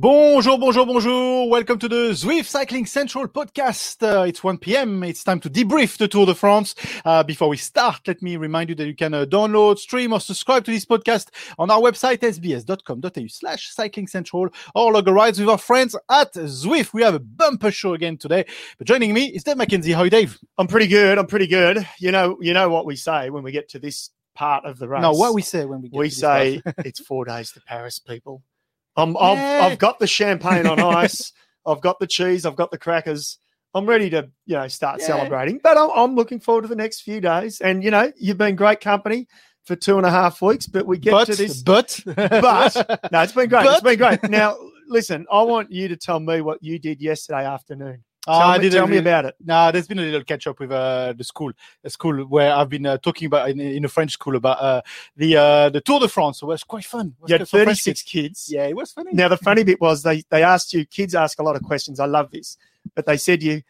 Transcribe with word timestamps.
Bonjour, 0.00 0.56
bonjour, 0.58 0.86
bonjour. 0.86 1.50
Welcome 1.50 1.76
to 1.80 1.88
the 1.88 2.12
Zwift 2.12 2.44
Cycling 2.44 2.86
Central 2.86 3.26
podcast. 3.26 4.00
Uh, 4.00 4.22
it's 4.22 4.44
1 4.44 4.58
p.m. 4.58 5.02
It's 5.02 5.24
time 5.24 5.40
to 5.40 5.50
debrief 5.50 5.96
the 5.96 6.06
Tour 6.06 6.24
de 6.24 6.36
France. 6.36 6.76
Uh, 7.04 7.24
before 7.24 7.48
we 7.48 7.56
start, 7.56 8.06
let 8.06 8.22
me 8.22 8.36
remind 8.36 8.68
you 8.68 8.76
that 8.76 8.86
you 8.86 8.94
can 8.94 9.12
uh, 9.12 9.24
download, 9.24 9.76
stream 9.76 10.12
or 10.12 10.20
subscribe 10.20 10.64
to 10.66 10.70
this 10.70 10.84
podcast 10.84 11.30
on 11.58 11.68
our 11.68 11.80
website, 11.80 12.18
sbs.com.au 12.18 13.26
slash 13.26 13.70
cycling 13.74 14.06
central 14.06 14.48
or 14.76 14.92
log 14.92 15.08
a 15.08 15.12
rides 15.12 15.40
with 15.40 15.48
our 15.48 15.58
friends 15.58 15.96
at 16.08 16.32
Zwift. 16.34 16.92
We 16.92 17.02
have 17.02 17.16
a 17.16 17.18
bumper 17.18 17.72
show 17.72 17.94
again 17.94 18.18
today. 18.18 18.44
But 18.78 18.86
joining 18.86 19.12
me 19.12 19.24
is 19.24 19.42
Dave 19.42 19.56
McKenzie. 19.56 19.94
How 19.94 20.02
are 20.02 20.04
you, 20.04 20.10
Dave? 20.10 20.38
I'm 20.58 20.68
pretty 20.68 20.86
good. 20.86 21.18
I'm 21.18 21.26
pretty 21.26 21.48
good. 21.48 21.84
You 21.98 22.12
know, 22.12 22.38
you 22.40 22.54
know 22.54 22.68
what 22.68 22.86
we 22.86 22.94
say 22.94 23.30
when 23.30 23.42
we 23.42 23.50
get 23.50 23.68
to 23.70 23.80
this 23.80 24.10
part 24.36 24.64
of 24.64 24.78
the 24.78 24.86
race. 24.86 25.02
No, 25.02 25.10
what 25.10 25.34
we 25.34 25.42
say 25.42 25.64
when 25.64 25.82
we 25.82 25.88
get 25.88 25.98
we 25.98 26.08
to 26.08 26.14
this 26.14 26.20
say 26.20 26.62
it's 26.84 27.00
four 27.00 27.24
days 27.24 27.50
to 27.50 27.60
Paris, 27.62 27.98
people. 27.98 28.44
I'm, 28.98 29.16
I've, 29.16 29.38
Yeah. 29.38 29.60
I've 29.64 29.78
got 29.78 29.98
the 29.98 30.06
champagne 30.06 30.66
on 30.66 30.78
ice. 31.04 31.32
I've 31.66 31.80
got 31.80 31.98
the 32.00 32.06
cheese. 32.06 32.44
I've 32.44 32.56
got 32.56 32.70
the 32.70 32.78
crackers. 32.78 33.38
I'm 33.74 33.86
ready 33.86 34.10
to, 34.10 34.28
you 34.46 34.56
know, 34.56 34.68
start 34.68 35.00
Yeah. 35.00 35.06
celebrating. 35.06 35.60
But 35.62 35.78
I'm, 35.78 35.90
I'm 35.94 36.14
looking 36.14 36.40
forward 36.40 36.62
to 36.62 36.68
the 36.68 36.76
next 36.76 37.02
few 37.02 37.20
days. 37.20 37.60
And 37.60 37.82
you 37.84 37.90
know, 37.90 38.12
you've 38.16 38.38
been 38.38 38.56
great 38.56 38.80
company 38.80 39.26
for 39.64 39.76
two 39.76 39.96
and 39.98 40.06
a 40.06 40.10
half 40.10 40.42
weeks. 40.42 40.66
But 40.66 40.86
we 40.86 40.98
get 40.98 41.12
but, 41.12 41.24
to 41.26 41.34
this. 41.36 41.62
but, 41.62 42.00
But- 42.06 43.10
No, 43.12 43.22
it's 43.22 43.32
been 43.32 43.48
great. 43.48 43.66
it's 43.66 43.80
But- 43.80 43.84
been 43.84 43.98
great. 43.98 44.30
Now, 44.30 44.56
listen, 44.88 45.26
I 45.30 45.42
want 45.42 45.70
you 45.70 45.88
to 45.88 45.96
tell 45.96 46.18
me 46.20 46.40
what 46.40 46.62
you 46.62 46.78
did 46.78 47.00
yesterday 47.00 47.44
afternoon. 47.44 48.04
Tell, 48.28 48.50
I 48.50 48.58
me, 48.58 48.70
tell 48.70 48.86
me 48.86 48.98
about 48.98 49.24
it. 49.24 49.36
Nah, 49.42 49.70
there's 49.70 49.86
been 49.86 49.98
a 49.98 50.02
little 50.02 50.22
catch 50.22 50.46
up 50.46 50.60
with 50.60 50.70
uh, 50.70 51.14
the 51.16 51.24
school, 51.24 51.52
a 51.82 51.90
school 51.90 52.24
where 52.24 52.52
I've 52.52 52.68
been 52.68 52.84
uh, 52.84 52.98
talking 52.98 53.26
about 53.26 53.48
in, 53.48 53.58
in 53.58 53.84
a 53.84 53.88
French 53.88 54.12
school 54.12 54.36
about 54.36 54.60
uh, 54.60 54.82
the 55.16 55.36
uh, 55.36 55.70
the 55.70 55.80
Tour 55.80 56.00
de 56.00 56.08
France. 56.08 56.40
So 56.40 56.46
it 56.46 56.50
was 56.50 56.64
quite 56.64 56.84
fun. 56.84 57.14
Was 57.20 57.30
You 57.30 57.38
had 57.38 57.48
36 57.48 57.84
kids. 57.84 58.02
kids. 58.02 58.52
Yeah, 58.52 58.66
it 58.66 58.76
was 58.76 58.92
funny. 58.92 59.12
Now, 59.12 59.28
the 59.28 59.38
funny 59.38 59.64
bit 59.64 59.80
was 59.80 60.02
they, 60.02 60.22
they 60.28 60.42
asked 60.42 60.74
you, 60.74 60.84
kids 60.84 61.14
ask 61.14 61.40
a 61.40 61.42
lot 61.42 61.56
of 61.56 61.62
questions. 61.62 62.00
I 62.00 62.06
love 62.06 62.30
this. 62.30 62.58
But 62.94 63.06
they 63.06 63.16
said 63.16 63.42
you, 63.42 63.62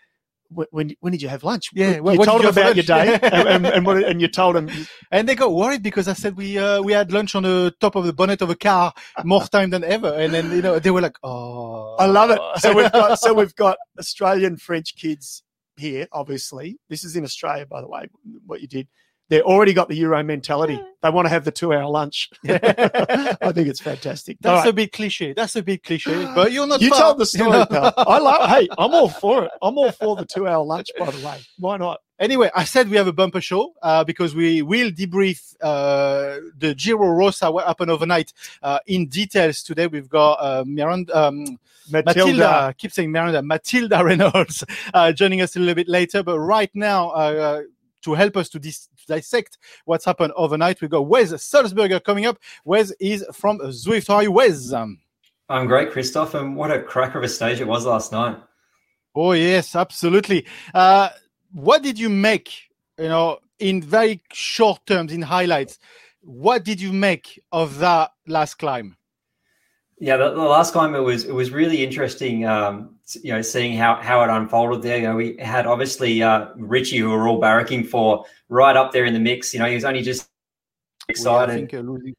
when, 0.50 0.94
when, 1.00 1.12
did 1.12 1.20
you 1.22 1.28
have 1.28 1.44
lunch? 1.44 1.70
Yeah, 1.74 1.96
You 1.96 2.02
what- 2.02 2.18
what 2.18 2.24
told 2.24 2.42
did 2.42 2.54
them 2.54 2.64
you 2.64 2.70
about 2.70 2.76
your 2.76 2.84
day 2.84 3.18
and, 3.38 3.48
and, 3.48 3.66
and, 3.66 3.86
what, 3.86 4.02
and 4.02 4.20
you 4.20 4.28
told 4.28 4.56
them, 4.56 4.70
And 5.10 5.28
they 5.28 5.34
got 5.34 5.52
worried 5.52 5.82
because 5.82 6.08
I 6.08 6.14
said 6.14 6.36
we 6.36 6.58
uh, 6.58 6.80
we 6.82 6.92
had 6.92 7.12
lunch 7.12 7.34
on 7.34 7.42
the 7.42 7.74
top 7.80 7.96
of 7.96 8.04
the 8.06 8.12
bonnet 8.12 8.40
of 8.42 8.50
a 8.50 8.56
car 8.56 8.92
more 9.24 9.44
time 9.44 9.70
than 9.70 9.84
ever. 9.84 10.12
And 10.14 10.32
then 10.32 10.50
you 10.52 10.62
know 10.62 10.78
they 10.78 10.90
were 10.90 11.00
like, 11.02 11.18
oh, 11.22 11.96
I 11.98 12.06
love 12.06 12.30
it. 12.30 12.40
So 12.60 12.74
we've 12.74 12.90
got, 12.92 13.18
so 13.18 13.34
we've 13.34 13.54
got 13.54 13.76
Australian 13.98 14.56
French 14.56 14.96
kids 14.96 15.42
here, 15.76 16.06
obviously. 16.12 16.78
This 16.88 17.04
is 17.04 17.14
in 17.16 17.24
Australia, 17.24 17.66
by 17.66 17.80
the 17.80 17.88
way, 17.88 18.08
what 18.46 18.60
you 18.60 18.68
did. 18.68 18.88
They've 19.28 19.42
already 19.42 19.74
got 19.74 19.88
the 19.88 19.96
Euro 19.96 20.22
mentality. 20.22 20.80
They 21.02 21.10
want 21.10 21.26
to 21.26 21.30
have 21.30 21.44
the 21.44 21.50
two 21.50 21.72
hour 21.72 21.88
lunch. 21.88 22.30
I 22.48 23.52
think 23.52 23.68
it's 23.68 23.80
fantastic. 23.80 24.38
That's 24.40 24.64
right. 24.64 24.70
a 24.70 24.72
bit 24.72 24.92
cliche. 24.92 25.34
That's 25.34 25.54
a 25.56 25.62
bit 25.62 25.84
cliche. 25.84 26.32
But 26.34 26.52
you're 26.52 26.66
not. 26.66 26.80
You 26.80 26.90
far, 26.90 27.00
told 27.00 27.18
the 27.18 27.22
you 27.22 27.26
story, 27.26 27.50
know. 27.50 27.66
pal. 27.66 27.94
I 27.96 28.18
love. 28.18 28.48
Hey, 28.58 28.68
I'm 28.78 28.94
all 28.94 29.08
for 29.08 29.44
it. 29.44 29.50
I'm 29.60 29.76
all 29.76 29.92
for 29.92 30.16
the 30.16 30.24
two-hour 30.24 30.64
lunch. 30.64 30.88
By 30.98 31.10
the 31.10 31.26
way, 31.26 31.38
why 31.58 31.76
not? 31.76 32.00
Anyway, 32.18 32.50
I 32.54 32.64
said 32.64 32.88
we 32.88 32.96
have 32.96 33.06
a 33.06 33.12
bumper 33.12 33.40
show 33.40 33.74
uh, 33.82 34.02
because 34.02 34.34
we 34.34 34.62
will 34.62 34.90
debrief 34.90 35.54
uh, 35.60 36.40
the 36.56 36.74
Giro 36.74 37.08
Rosa 37.08 37.50
what 37.50 37.66
happened 37.66 37.90
overnight 37.90 38.32
uh, 38.62 38.78
in 38.86 39.06
details 39.06 39.62
today. 39.62 39.86
We've 39.86 40.08
got 40.08 40.34
uh, 40.34 40.64
Miranda, 40.66 41.16
um, 41.16 41.58
Matilda. 41.90 42.48
I 42.48 42.72
keep 42.72 42.92
saying 42.92 43.12
Miranda, 43.12 43.42
Matilda 43.42 44.04
Reynolds 44.04 44.64
uh, 44.94 45.12
joining 45.12 45.42
us 45.42 45.54
a 45.54 45.60
little 45.60 45.74
bit 45.74 45.88
later. 45.88 46.22
But 46.22 46.38
right 46.40 46.70
now, 46.74 47.10
uh, 47.10 47.62
to 48.02 48.14
help 48.14 48.36
us 48.36 48.48
to, 48.50 48.58
dis- 48.58 48.86
to 48.86 49.06
dissect 49.06 49.58
what's 49.84 50.04
happened 50.04 50.32
overnight, 50.36 50.80
we've 50.80 50.90
got 50.90 51.06
Wes 51.06 51.32
Sulzberger 51.32 52.02
coming 52.02 52.26
up. 52.26 52.38
Wes 52.64 52.92
is 53.00 53.24
from 53.32 53.58
Zwift. 53.58 54.08
How 54.08 54.16
are 54.16 54.22
you, 54.22 54.32
Wes? 54.32 54.72
Um, 54.72 54.98
I'm 55.48 55.66
great, 55.66 55.90
Christoph, 55.90 56.34
and 56.34 56.56
what 56.56 56.70
a 56.70 56.82
cracker 56.82 57.18
of 57.18 57.24
a 57.24 57.28
stage 57.28 57.60
it 57.60 57.66
was 57.66 57.86
last 57.86 58.12
night. 58.12 58.36
Oh 59.14 59.32
yes, 59.32 59.74
absolutely. 59.74 60.46
Uh, 60.74 61.08
what 61.52 61.82
did 61.82 61.98
you 61.98 62.08
make? 62.08 62.52
You 62.98 63.08
know, 63.08 63.38
in 63.58 63.82
very 63.82 64.20
short 64.32 64.84
terms, 64.86 65.12
in 65.12 65.22
highlights, 65.22 65.78
what 66.20 66.64
did 66.64 66.80
you 66.80 66.92
make 66.92 67.42
of 67.50 67.78
that 67.78 68.12
last 68.26 68.54
climb? 68.56 68.96
Yeah, 69.98 70.16
the, 70.16 70.30
the 70.30 70.42
last 70.42 70.72
climb 70.72 70.94
it 70.94 71.00
was 71.00 71.24
it 71.24 71.32
was 71.32 71.50
really 71.50 71.82
interesting. 71.82 72.44
Um, 72.44 72.97
you 73.22 73.32
know, 73.32 73.42
seeing 73.42 73.76
how 73.76 73.96
how 73.96 74.22
it 74.22 74.28
unfolded 74.30 74.82
there. 74.82 74.98
You 74.98 75.02
know, 75.08 75.16
we 75.16 75.36
had 75.38 75.66
obviously 75.66 76.22
uh, 76.22 76.48
Richie, 76.56 76.98
who 76.98 77.08
we 77.10 77.16
were 77.16 77.28
all 77.28 77.40
barracking 77.40 77.86
for, 77.86 78.24
right 78.48 78.76
up 78.76 78.92
there 78.92 79.04
in 79.04 79.14
the 79.14 79.20
mix. 79.20 79.52
You 79.54 79.60
know, 79.60 79.66
he 79.66 79.74
was 79.74 79.84
only 79.84 80.02
just 80.02 80.28
I 81.08 81.12
excited. 81.12 81.52
think, 81.54 81.74
uh, 81.74 81.78
losing- 81.78 82.14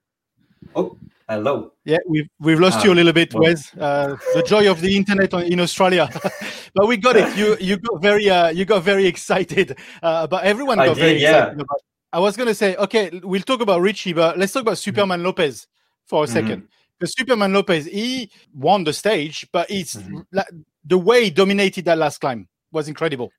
Oh, 0.75 0.97
hello. 1.27 1.72
Yeah, 1.85 1.97
we've 2.07 2.27
we've 2.39 2.59
lost 2.59 2.79
Ah, 2.79 2.83
you 2.85 2.94
a 2.94 2.95
little 2.95 3.13
bit, 3.13 3.33
well. 3.33 3.44
Wes. 3.44 3.75
Uh, 3.75 4.16
the 4.35 4.44
joy 4.44 4.69
of 4.69 4.81
the 4.81 4.95
internet 4.95 5.33
in 5.33 5.59
Australia, 5.59 6.09
but 6.75 6.88
we 6.88 6.97
got 6.97 7.16
it. 7.16 7.35
You 7.38 7.57
you 7.59 7.77
got 7.77 8.01
very 8.01 8.29
uh, 8.29 8.50
you 8.50 8.66
got 8.66 8.83
very 8.83 9.06
excited, 9.07 9.77
uh, 10.03 10.27
but 10.27 10.44
everyone 10.44 10.79
I 10.79 10.85
got 10.88 10.95
did, 10.95 11.01
very 11.01 11.21
yeah. 11.21 11.38
excited. 11.38 11.61
About, 11.61 11.81
I 12.13 12.19
was 12.19 12.35
gonna 12.38 12.53
say, 12.56 12.75
okay, 12.75 13.19
we'll 13.23 13.41
talk 13.41 13.61
about 13.61 13.81
Richie, 13.81 14.13
but 14.13 14.38
let's 14.38 14.51
talk 14.53 14.61
about 14.63 14.77
Superman 14.77 15.23
Lopez 15.23 15.67
for 16.06 16.23
a 16.23 16.27
Mhm. 16.27 16.31
second. 16.33 16.67
Because 17.00 17.13
Superman 17.17 17.53
Lopez, 17.53 17.85
he 17.85 18.29
won 18.53 18.83
the 18.83 18.91
stage, 18.94 19.47
but 19.53 19.69
it's 19.71 19.95
Mhm. 19.95 20.25
like, 20.33 20.47
the 20.85 20.97
way 20.97 21.25
he 21.25 21.29
dominated 21.29 21.85
that 21.85 21.97
last 21.97 22.19
climb 22.19 22.47
was 22.72 22.88
incredible. 22.88 23.31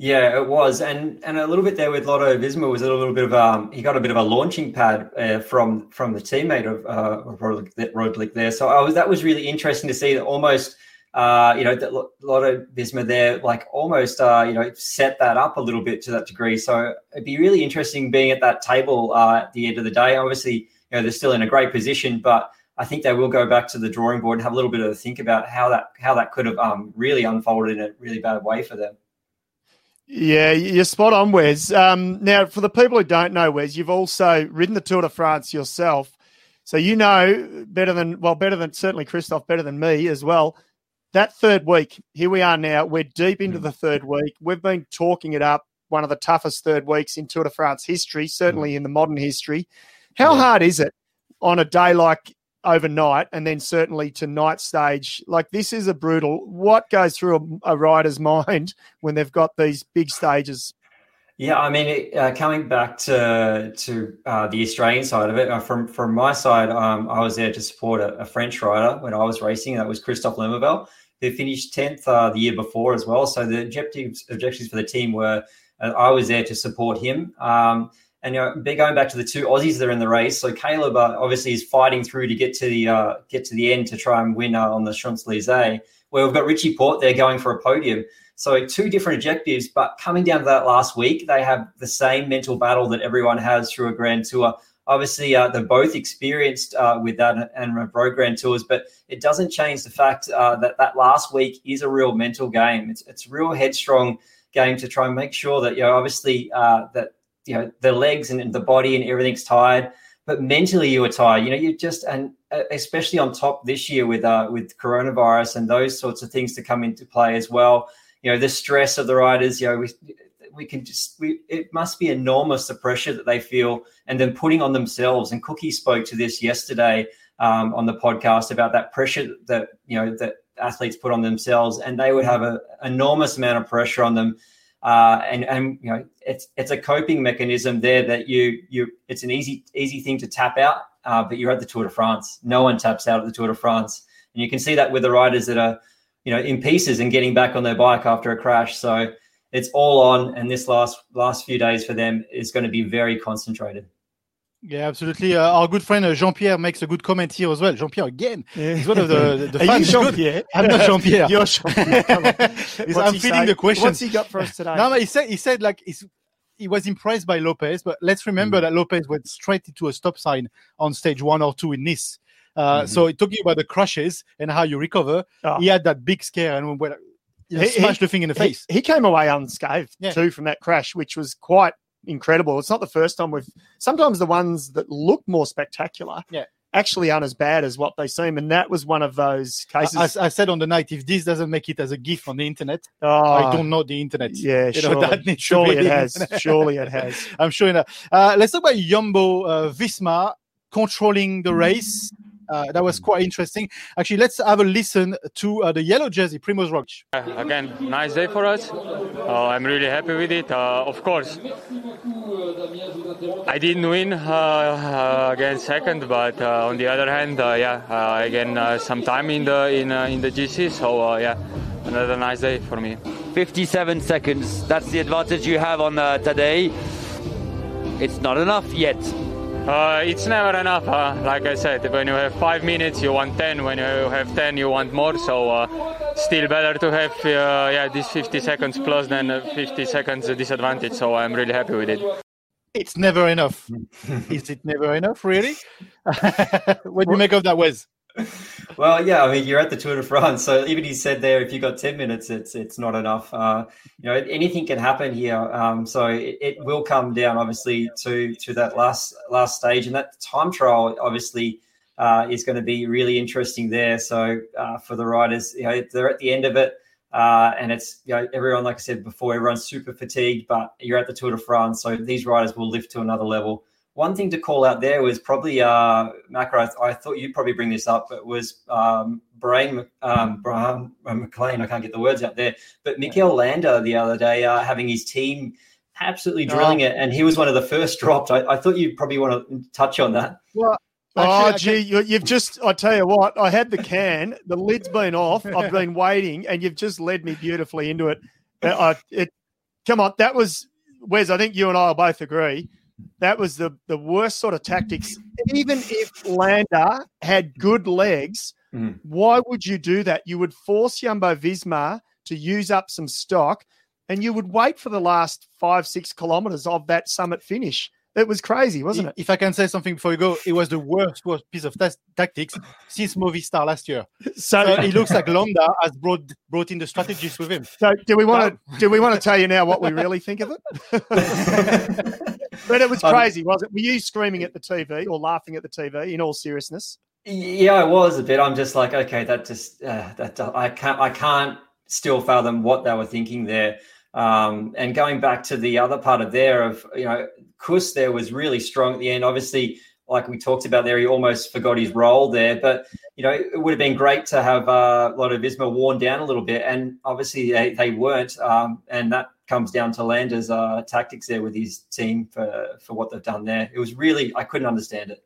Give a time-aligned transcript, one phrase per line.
[0.00, 3.12] Yeah, it was, and and a little bit there with Lotto Visma was a little
[3.12, 6.20] bit of um he got a bit of a launching pad uh, from from the
[6.20, 8.52] teammate of uh Roglic there.
[8.52, 10.76] So I was that was really interesting to see that almost
[11.14, 15.36] uh you know that Lo- Lotto Visma there like almost uh you know set that
[15.36, 16.56] up a little bit to that degree.
[16.56, 19.90] So it'd be really interesting being at that table uh, at the end of the
[19.90, 20.16] day.
[20.16, 23.44] Obviously, you know they're still in a great position, but I think they will go
[23.46, 25.68] back to the drawing board and have a little bit of a think about how
[25.70, 28.96] that how that could have um really unfolded in a really bad way for them.
[30.06, 31.70] Yeah, you're spot on, Wes.
[31.70, 35.10] Um, now, for the people who don't know, Wes, you've also ridden the Tour de
[35.10, 36.16] France yourself,
[36.64, 40.56] so you know better than well, better than certainly Christoph, better than me as well.
[41.12, 42.86] That third week, here we are now.
[42.86, 44.34] We're deep into the third week.
[44.40, 45.66] We've been talking it up.
[45.88, 49.16] One of the toughest third weeks in Tour de France history, certainly in the modern
[49.16, 49.68] history.
[50.16, 50.94] How hard is it
[51.40, 52.34] on a day like
[52.68, 55.22] overnight, and then certainly to night stage?
[55.26, 56.46] Like this is a brutal.
[56.46, 60.74] What goes through a, a rider's mind when they've got these big stages?
[61.38, 65.48] Yeah, I mean, it, uh, coming back to to uh, the Australian side of it,
[65.48, 69.00] uh, from from my side, um, I was there to support a, a French rider
[69.00, 69.76] when I was racing.
[69.76, 70.88] That was Christophe Le Mével,
[71.20, 73.24] who finished tenth uh, the year before as well.
[73.24, 75.44] So the objectives objectives for the team were
[75.80, 77.32] uh, I was there to support him.
[77.38, 77.90] Um,
[78.22, 80.52] and you know, going back to the two Aussies that are in the race, so
[80.52, 83.86] Caleb uh, obviously is fighting through to get to the uh, get to the end
[83.88, 85.80] to try and win uh, on the Champs Elysees.
[86.10, 88.04] Where we've got Richie Porte there going for a podium.
[88.34, 92.28] So two different objectives, but coming down to that last week, they have the same
[92.28, 94.54] mental battle that everyone has through a Grand Tour.
[94.86, 99.50] Obviously, uh, they're both experienced uh, with that and road Grand Tours, but it doesn't
[99.50, 102.90] change the fact uh, that that last week is a real mental game.
[102.90, 104.18] It's it's a real headstrong
[104.52, 107.10] game to try and make sure that you know obviously that
[107.48, 109.90] you know the legs and the body and everything's tired,
[110.26, 111.44] but mentally you were tired.
[111.44, 112.32] You know, you just and
[112.70, 116.62] especially on top this year with uh, with coronavirus and those sorts of things to
[116.62, 117.88] come into play as well.
[118.22, 119.60] You know, the stress of the riders.
[119.60, 119.88] You know, we
[120.54, 124.34] we can just we it must be enormous the pressure that they feel and then
[124.34, 125.32] putting on themselves.
[125.32, 127.06] And Cookie spoke to this yesterday
[127.38, 131.78] um, on the podcast about that pressure that you know that athletes put on themselves,
[131.78, 134.36] and they would have an enormous amount of pressure on them.
[134.82, 139.24] Uh, and and you know it's it's a coping mechanism there that you you it's
[139.24, 142.38] an easy easy thing to tap out, uh, but you're at the Tour de France.
[142.44, 145.02] No one taps out at the Tour de France, and you can see that with
[145.02, 145.80] the riders that are
[146.24, 148.76] you know in pieces and getting back on their bike after a crash.
[148.76, 149.12] So
[149.50, 152.82] it's all on, and this last last few days for them is going to be
[152.82, 153.86] very concentrated.
[154.60, 155.36] Yeah, absolutely.
[155.36, 157.72] Uh, our good friend uh, Jean Pierre makes a good comment here as well.
[157.74, 158.44] Jean Pierre again.
[158.52, 159.90] He's one of the, the, fans.
[159.90, 160.42] Jean Pierre?
[160.52, 161.26] I'm not Jean Pierre.
[161.30, 162.04] You're Jean Pierre.
[162.08, 163.84] I'm feeding the questions.
[163.84, 164.74] What's he got for us today?
[164.74, 165.82] No, he said he said like
[166.58, 168.62] he was impressed by Lopez, but let's remember mm.
[168.62, 172.18] that Lopez went straight into a stop sign on stage one or two in Nice.
[172.56, 172.86] Uh, mm-hmm.
[172.88, 175.60] So talking about the crashes and how you recover, oh.
[175.60, 176.94] he had that big scare and when
[177.48, 178.66] you know, he, smashed he, the thing in the face.
[178.68, 180.10] He, he came away unscathed yeah.
[180.10, 181.74] too from that crash, which was quite
[182.06, 182.58] incredible.
[182.58, 183.48] It's not the first time we've.
[183.78, 186.44] Sometimes the ones that look more spectacular, yeah.
[186.72, 190.16] actually aren't as bad as what they seem, and that was one of those cases.
[190.16, 192.36] I, I said on the night, if this doesn't make it as a GIF on
[192.36, 194.32] the internet, oh, I don't know the internet.
[194.34, 196.26] Yeah, you surely, know, that surely it has.
[196.38, 197.26] surely it has.
[197.38, 197.84] I'm sure.
[198.10, 200.34] Uh, let's talk about Jumbo uh, Visma
[200.70, 202.12] controlling the race.
[202.48, 203.68] Uh, that was quite interesting.
[203.96, 207.04] Actually, let's have a listen to uh, the yellow jersey, Primoz Roglic.
[207.12, 208.70] Uh, again, nice day for us.
[208.70, 210.50] Uh, I'm really happy with it.
[210.50, 211.38] Uh, of course,
[213.46, 219.30] I didn't win uh, against second, but on the other hand, yeah, again, some time
[219.30, 220.70] in the in in the GC.
[220.70, 221.36] So yeah,
[221.84, 222.96] another nice day for me.
[223.34, 224.66] 57 seconds.
[224.66, 226.72] That's the advantage you have on today.
[228.00, 228.96] It's not enough yet.
[229.68, 230.88] Uh, it's never enough.
[230.88, 233.64] Uh, like I said, when you have five minutes, you want ten.
[233.64, 235.18] When you have ten, you want more.
[235.18, 240.26] So uh, still better to have uh, yeah these 50 seconds plus than 50 seconds
[240.28, 240.94] disadvantage.
[240.94, 242.00] So I'm really happy with it.
[242.72, 243.68] It's never enough.
[244.30, 245.22] Is it never enough?
[245.22, 245.54] Really?
[246.84, 247.86] what do you make of that, Wes?
[248.76, 251.40] Well, yeah, I mean, you're at the Tour de France, so even he said there,
[251.40, 253.32] if you got ten minutes, it's it's not enough.
[253.32, 253.66] Uh,
[254.00, 255.36] you know, anything can happen here.
[255.36, 259.94] Um, so it, it, will come down, obviously, to to that last last stage, and
[259.94, 261.60] that time trial, obviously,
[261.98, 263.98] uh, is going to be really interesting there.
[263.98, 266.74] So uh, for the riders, you know, they're at the end of it.
[267.10, 270.98] Uh, and it's you know everyone, like I said before, everyone's super fatigued, but you're
[270.98, 273.64] at the Tour de France, so these riders will lift to another level.
[273.98, 276.70] One thing to call out there was probably uh, Macca.
[276.80, 281.60] I, I thought you'd probably bring this up, but was um, Brian um, Brian McLean.
[281.60, 282.54] I can't get the words out there,
[282.84, 285.54] but Mikel Landa the other day uh, having his team
[285.98, 286.86] absolutely drilling oh.
[286.86, 288.30] it, and he was one of the first dropped.
[288.30, 290.38] I, I thought you'd probably want to touch on that.
[290.54, 290.78] Well,
[291.16, 294.56] Actually, oh, gee, you, you've just, I tell you what, I had the can, the
[294.56, 298.20] lid's been off, I've been waiting, and you've just led me beautifully into it.
[298.62, 299.32] Uh, it
[299.88, 300.68] come on, that was,
[301.00, 302.68] Wes, I think you and I will both agree
[303.20, 305.16] that was the, the worst sort of tactics.
[305.54, 308.98] Even if Landa had good legs, mm.
[309.02, 310.22] why would you do that?
[310.26, 313.64] You would force Jumbo Visma to use up some stock
[314.08, 317.90] and you would wait for the last five, six kilometers of that summit finish.
[318.18, 319.14] It was crazy, wasn't it?
[319.16, 321.74] If I can say something before you go, it was the worst, worst piece of
[321.74, 322.54] t- tactics
[322.88, 324.06] since Movistar last year.
[324.36, 327.64] So, so it looks like Landa has brought brought in the strategists with him.
[327.64, 330.18] So do we want to do we want to tell you now what we really
[330.18, 330.60] think of it?
[332.68, 333.72] but it was um, crazy, um, was it?
[333.72, 336.12] Were you screaming at the TV or laughing at the TV?
[336.12, 338.40] In all seriousness, yeah, I was a bit.
[338.40, 342.84] I'm just like, okay, that just uh, that I can't I can't still fathom what
[342.84, 343.78] they were thinking there.
[344.14, 348.12] Um, and going back to the other part of there of you know Kuss there
[348.12, 349.24] was really strong at the end.
[349.24, 352.56] Obviously, like we talked about there, he almost forgot his role there.
[352.56, 352.86] But
[353.16, 355.98] you know, it would have been great to have uh, a lot of Visma worn
[355.98, 358.38] down a little bit, and obviously they, they weren't.
[358.38, 362.94] Um, and that comes down to Landa's uh, tactics there with his team for for
[362.94, 363.70] what they've done there.
[363.72, 365.22] It was really I couldn't understand it.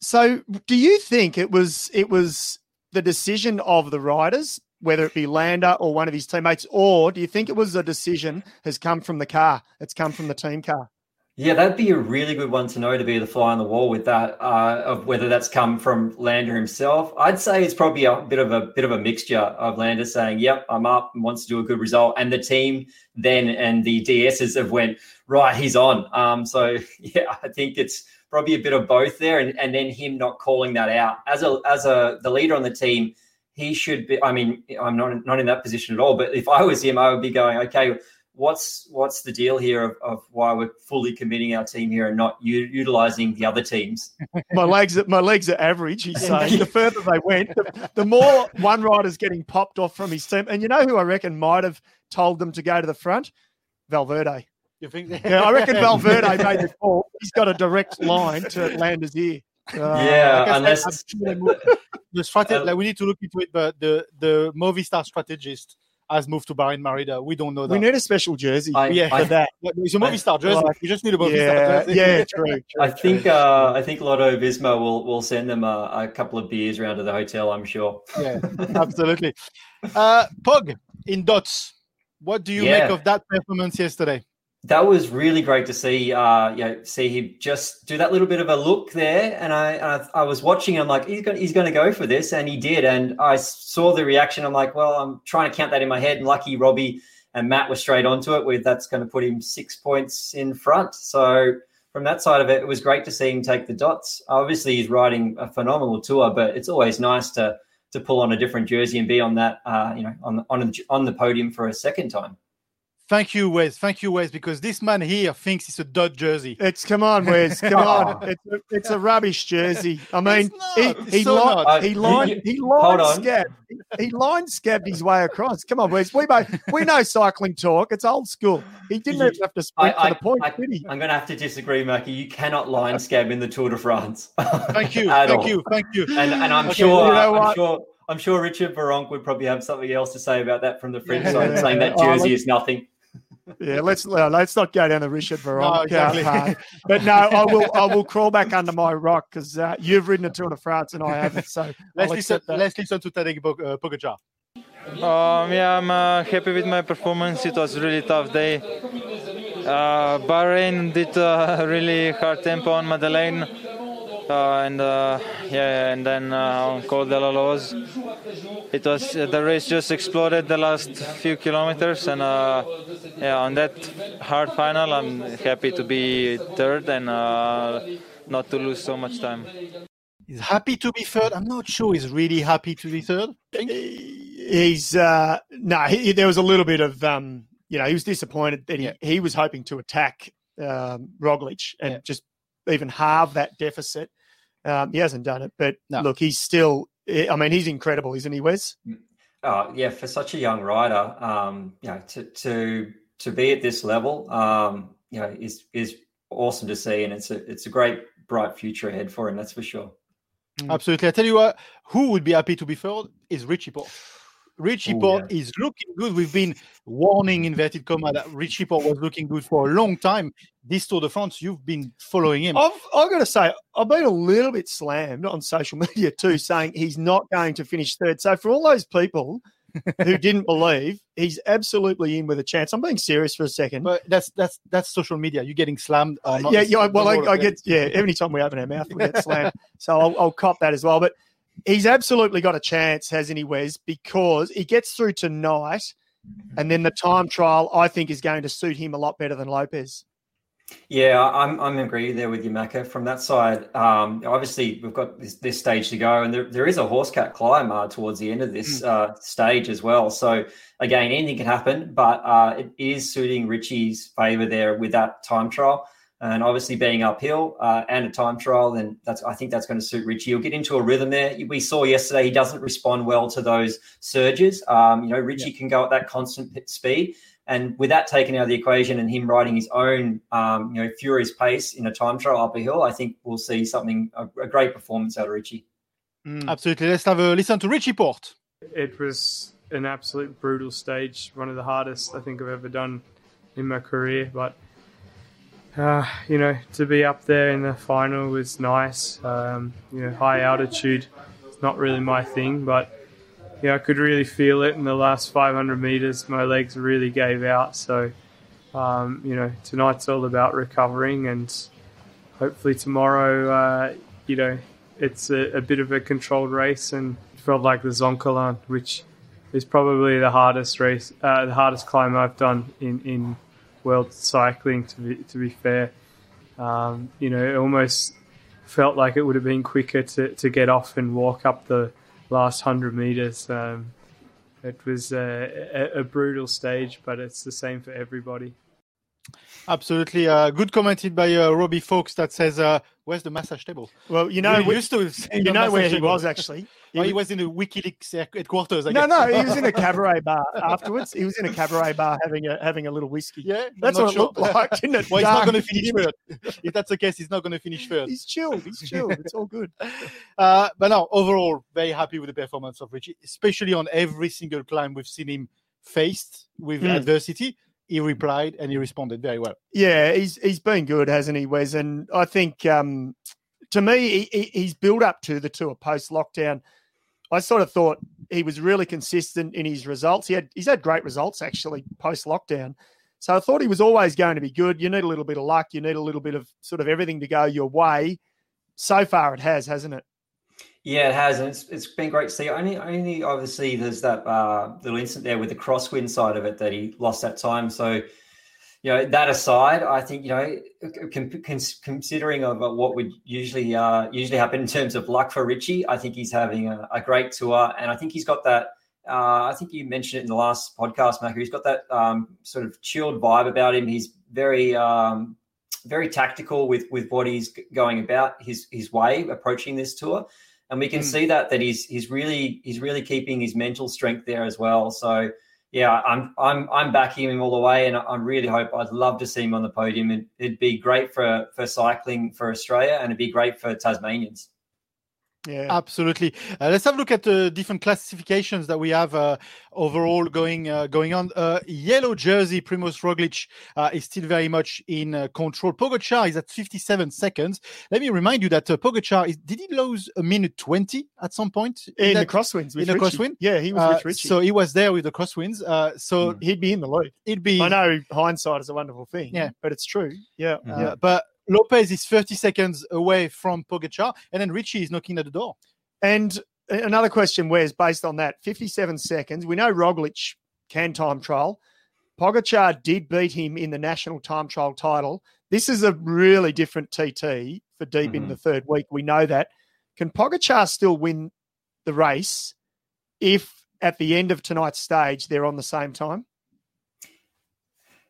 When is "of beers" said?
76.38-76.78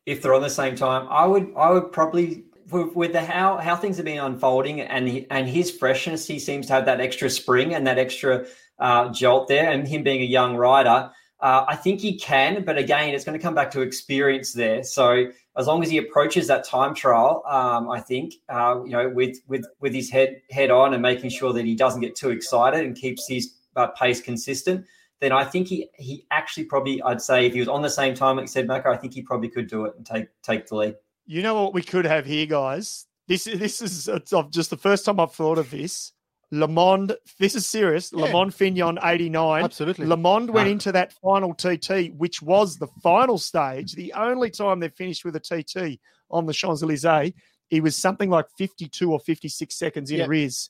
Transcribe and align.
If 0.05 0.21
they're 0.21 0.33
on 0.33 0.41
the 0.41 0.49
same 0.49 0.75
time, 0.75 1.07
I 1.09 1.25
would 1.25 1.53
I 1.57 1.71
would 1.71 1.91
probably 1.91 2.43
with, 2.73 3.13
the 3.13 3.21
how 3.21 3.57
how 3.57 3.75
things 3.75 3.97
have 3.97 4.05
been 4.05 4.19
unfolding 4.19 4.81
and 4.81 5.07
he, 5.07 5.27
and 5.29 5.47
his 5.47 5.71
freshness, 5.71 6.27
he 6.27 6.39
seems 6.39 6.67
to 6.67 6.73
have 6.73 6.85
that 6.85 6.99
extra 6.99 7.29
spring 7.29 7.73
and 7.73 7.85
that 7.87 7.97
extra 7.97 8.45
uh, 8.79 9.09
jolt 9.09 9.47
there. 9.47 9.69
And 9.69 9.87
him 9.87 10.03
being 10.03 10.21
a 10.21 10.25
young 10.25 10.55
rider, 10.55 11.11
uh, 11.39 11.65
I 11.67 11.75
think 11.75 12.01
he 12.01 12.17
can. 12.17 12.63
But 12.63 12.77
again, 12.77 13.13
it's 13.13 13.23
going 13.23 13.37
to 13.37 13.43
come 13.43 13.55
back 13.55 13.71
to 13.71 13.81
experience 13.81 14.53
there. 14.53 14.83
So 14.83 15.27
as 15.55 15.67
long 15.67 15.83
as 15.83 15.89
he 15.89 15.97
approaches 15.97 16.47
that 16.47 16.63
time 16.63 16.95
trial, 16.95 17.43
um, 17.47 17.89
I 17.89 17.99
think 17.99 18.33
uh, 18.49 18.81
you 18.83 18.91
know 18.91 19.09
with 19.09 19.37
with 19.47 19.65
with 19.79 19.93
his 19.93 20.09
head 20.09 20.41
head 20.49 20.71
on 20.71 20.93
and 20.93 21.01
making 21.01 21.29
sure 21.29 21.53
that 21.53 21.65
he 21.65 21.75
doesn't 21.75 22.01
get 22.01 22.15
too 22.15 22.29
excited 22.29 22.83
and 22.83 22.95
keeps 22.95 23.27
his 23.27 23.53
uh, 23.75 23.87
pace 23.87 24.21
consistent. 24.21 24.85
Then 25.19 25.31
I 25.31 25.43
think 25.43 25.67
he 25.67 25.89
he 25.95 26.25
actually 26.31 26.65
probably 26.65 27.01
I'd 27.01 27.21
say 27.21 27.45
if 27.45 27.53
he 27.53 27.59
was 27.59 27.69
on 27.69 27.81
the 27.81 27.89
same 27.89 28.15
time 28.15 28.37
like 28.37 28.49
said 28.49 28.67
Macca, 28.67 28.87
I 28.87 28.97
think 28.97 29.13
he 29.13 29.21
probably 29.21 29.49
could 29.49 29.67
do 29.67 29.85
it 29.85 29.95
and 29.95 30.05
take 30.05 30.27
take 30.41 30.67
the 30.67 30.75
lead. 30.75 30.95
You 31.25 31.41
know 31.41 31.61
what 31.61 31.73
we 31.73 31.81
could 31.81 32.05
have 32.05 32.25
here, 32.25 32.45
guys? 32.45 33.05
This 33.27 33.47
is 33.47 33.59
this 33.59 33.81
is 33.81 34.09
just 34.51 34.69
the 34.69 34.77
first 34.77 35.05
time 35.05 35.19
I've 35.19 35.33
thought 35.33 35.57
of 35.57 35.71
this. 35.71 36.11
LeMond, 36.53 37.15
this 37.39 37.55
is 37.55 37.67
serious. 37.67 38.11
Yeah. 38.13 38.27
LeMond 38.27 38.53
Fignon 38.53 38.99
89. 39.01 39.63
Absolutely. 39.63 40.05
LeMond 40.05 40.51
went 40.51 40.69
into 40.69 40.91
that 40.91 41.11
final 41.13 41.53
TT, 41.55 42.13
which 42.15 42.43
was 42.43 42.77
the 42.77 42.87
final 43.01 43.39
stage, 43.39 43.93
the 43.93 44.13
only 44.13 44.51
time 44.51 44.79
they 44.79 44.89
finished 44.89 45.25
with 45.25 45.35
a 45.35 45.39
TT 45.39 45.99
on 46.29 46.45
the 46.45 46.53
Champs 46.53 46.83
Elysees. 46.83 47.33
He 47.69 47.81
was 47.81 47.95
something 47.95 48.29
like 48.29 48.45
52 48.55 49.11
or 49.11 49.19
56 49.19 49.75
seconds 49.75 50.11
in 50.11 50.19
yeah. 50.19 50.25
arrears, 50.25 50.69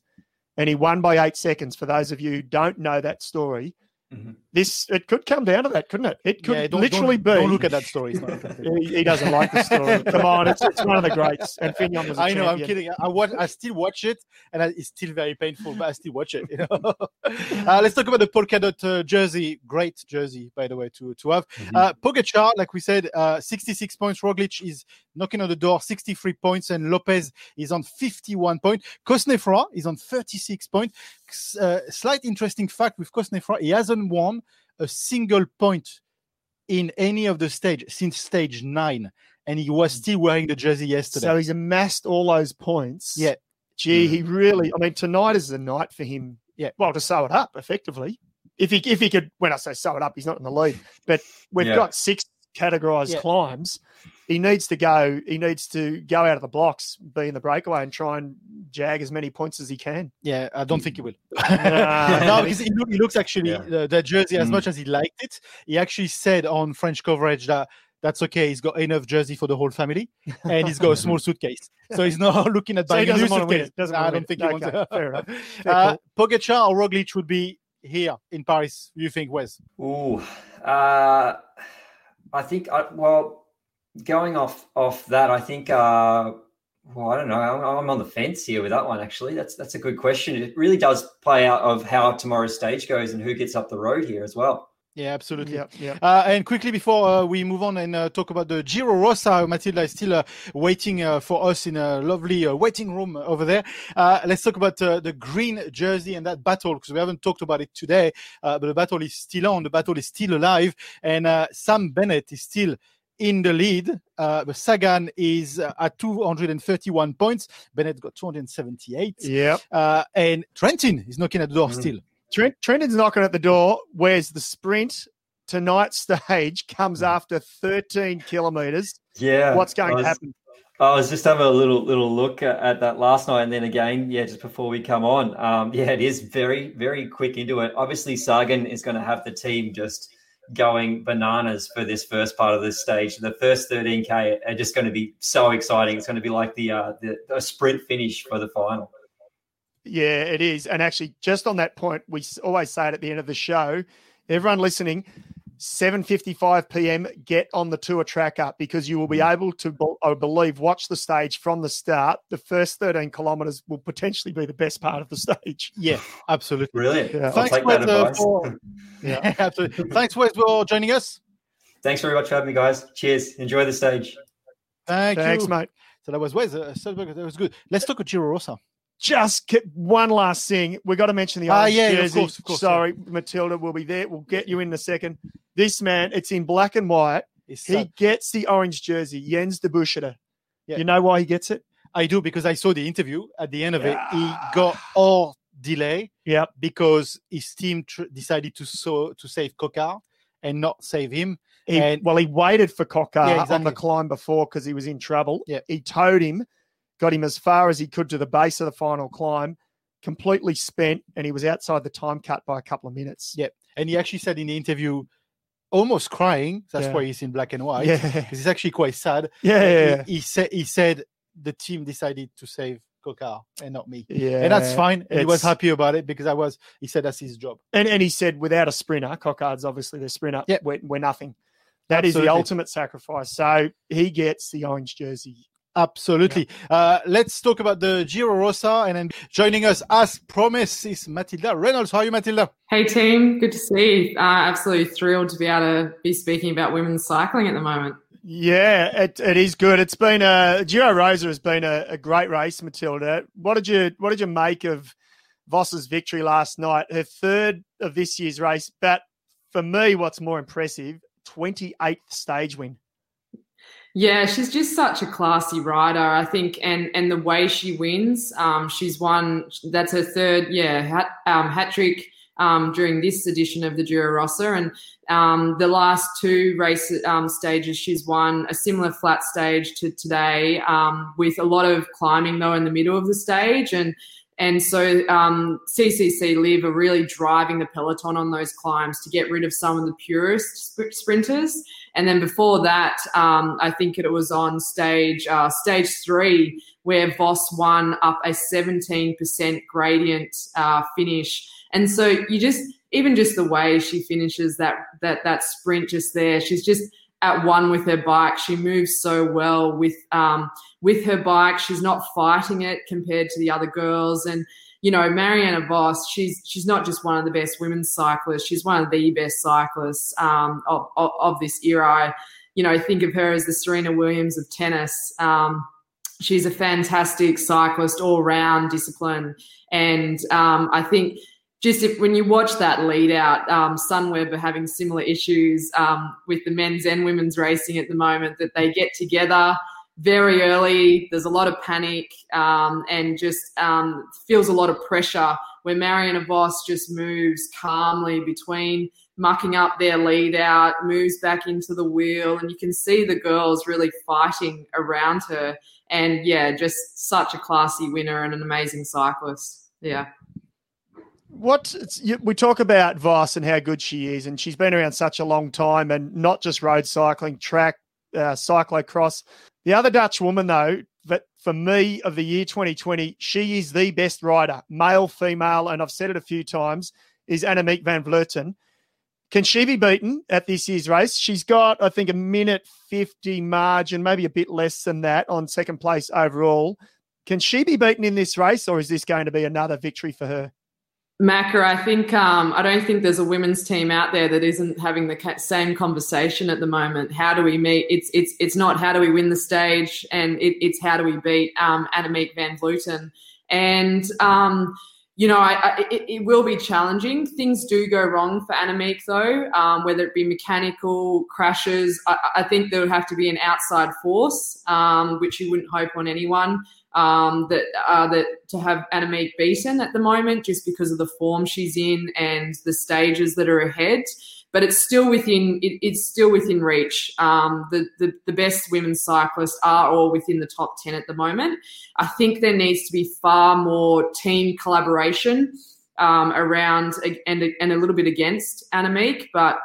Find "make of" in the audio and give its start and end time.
254.28-254.96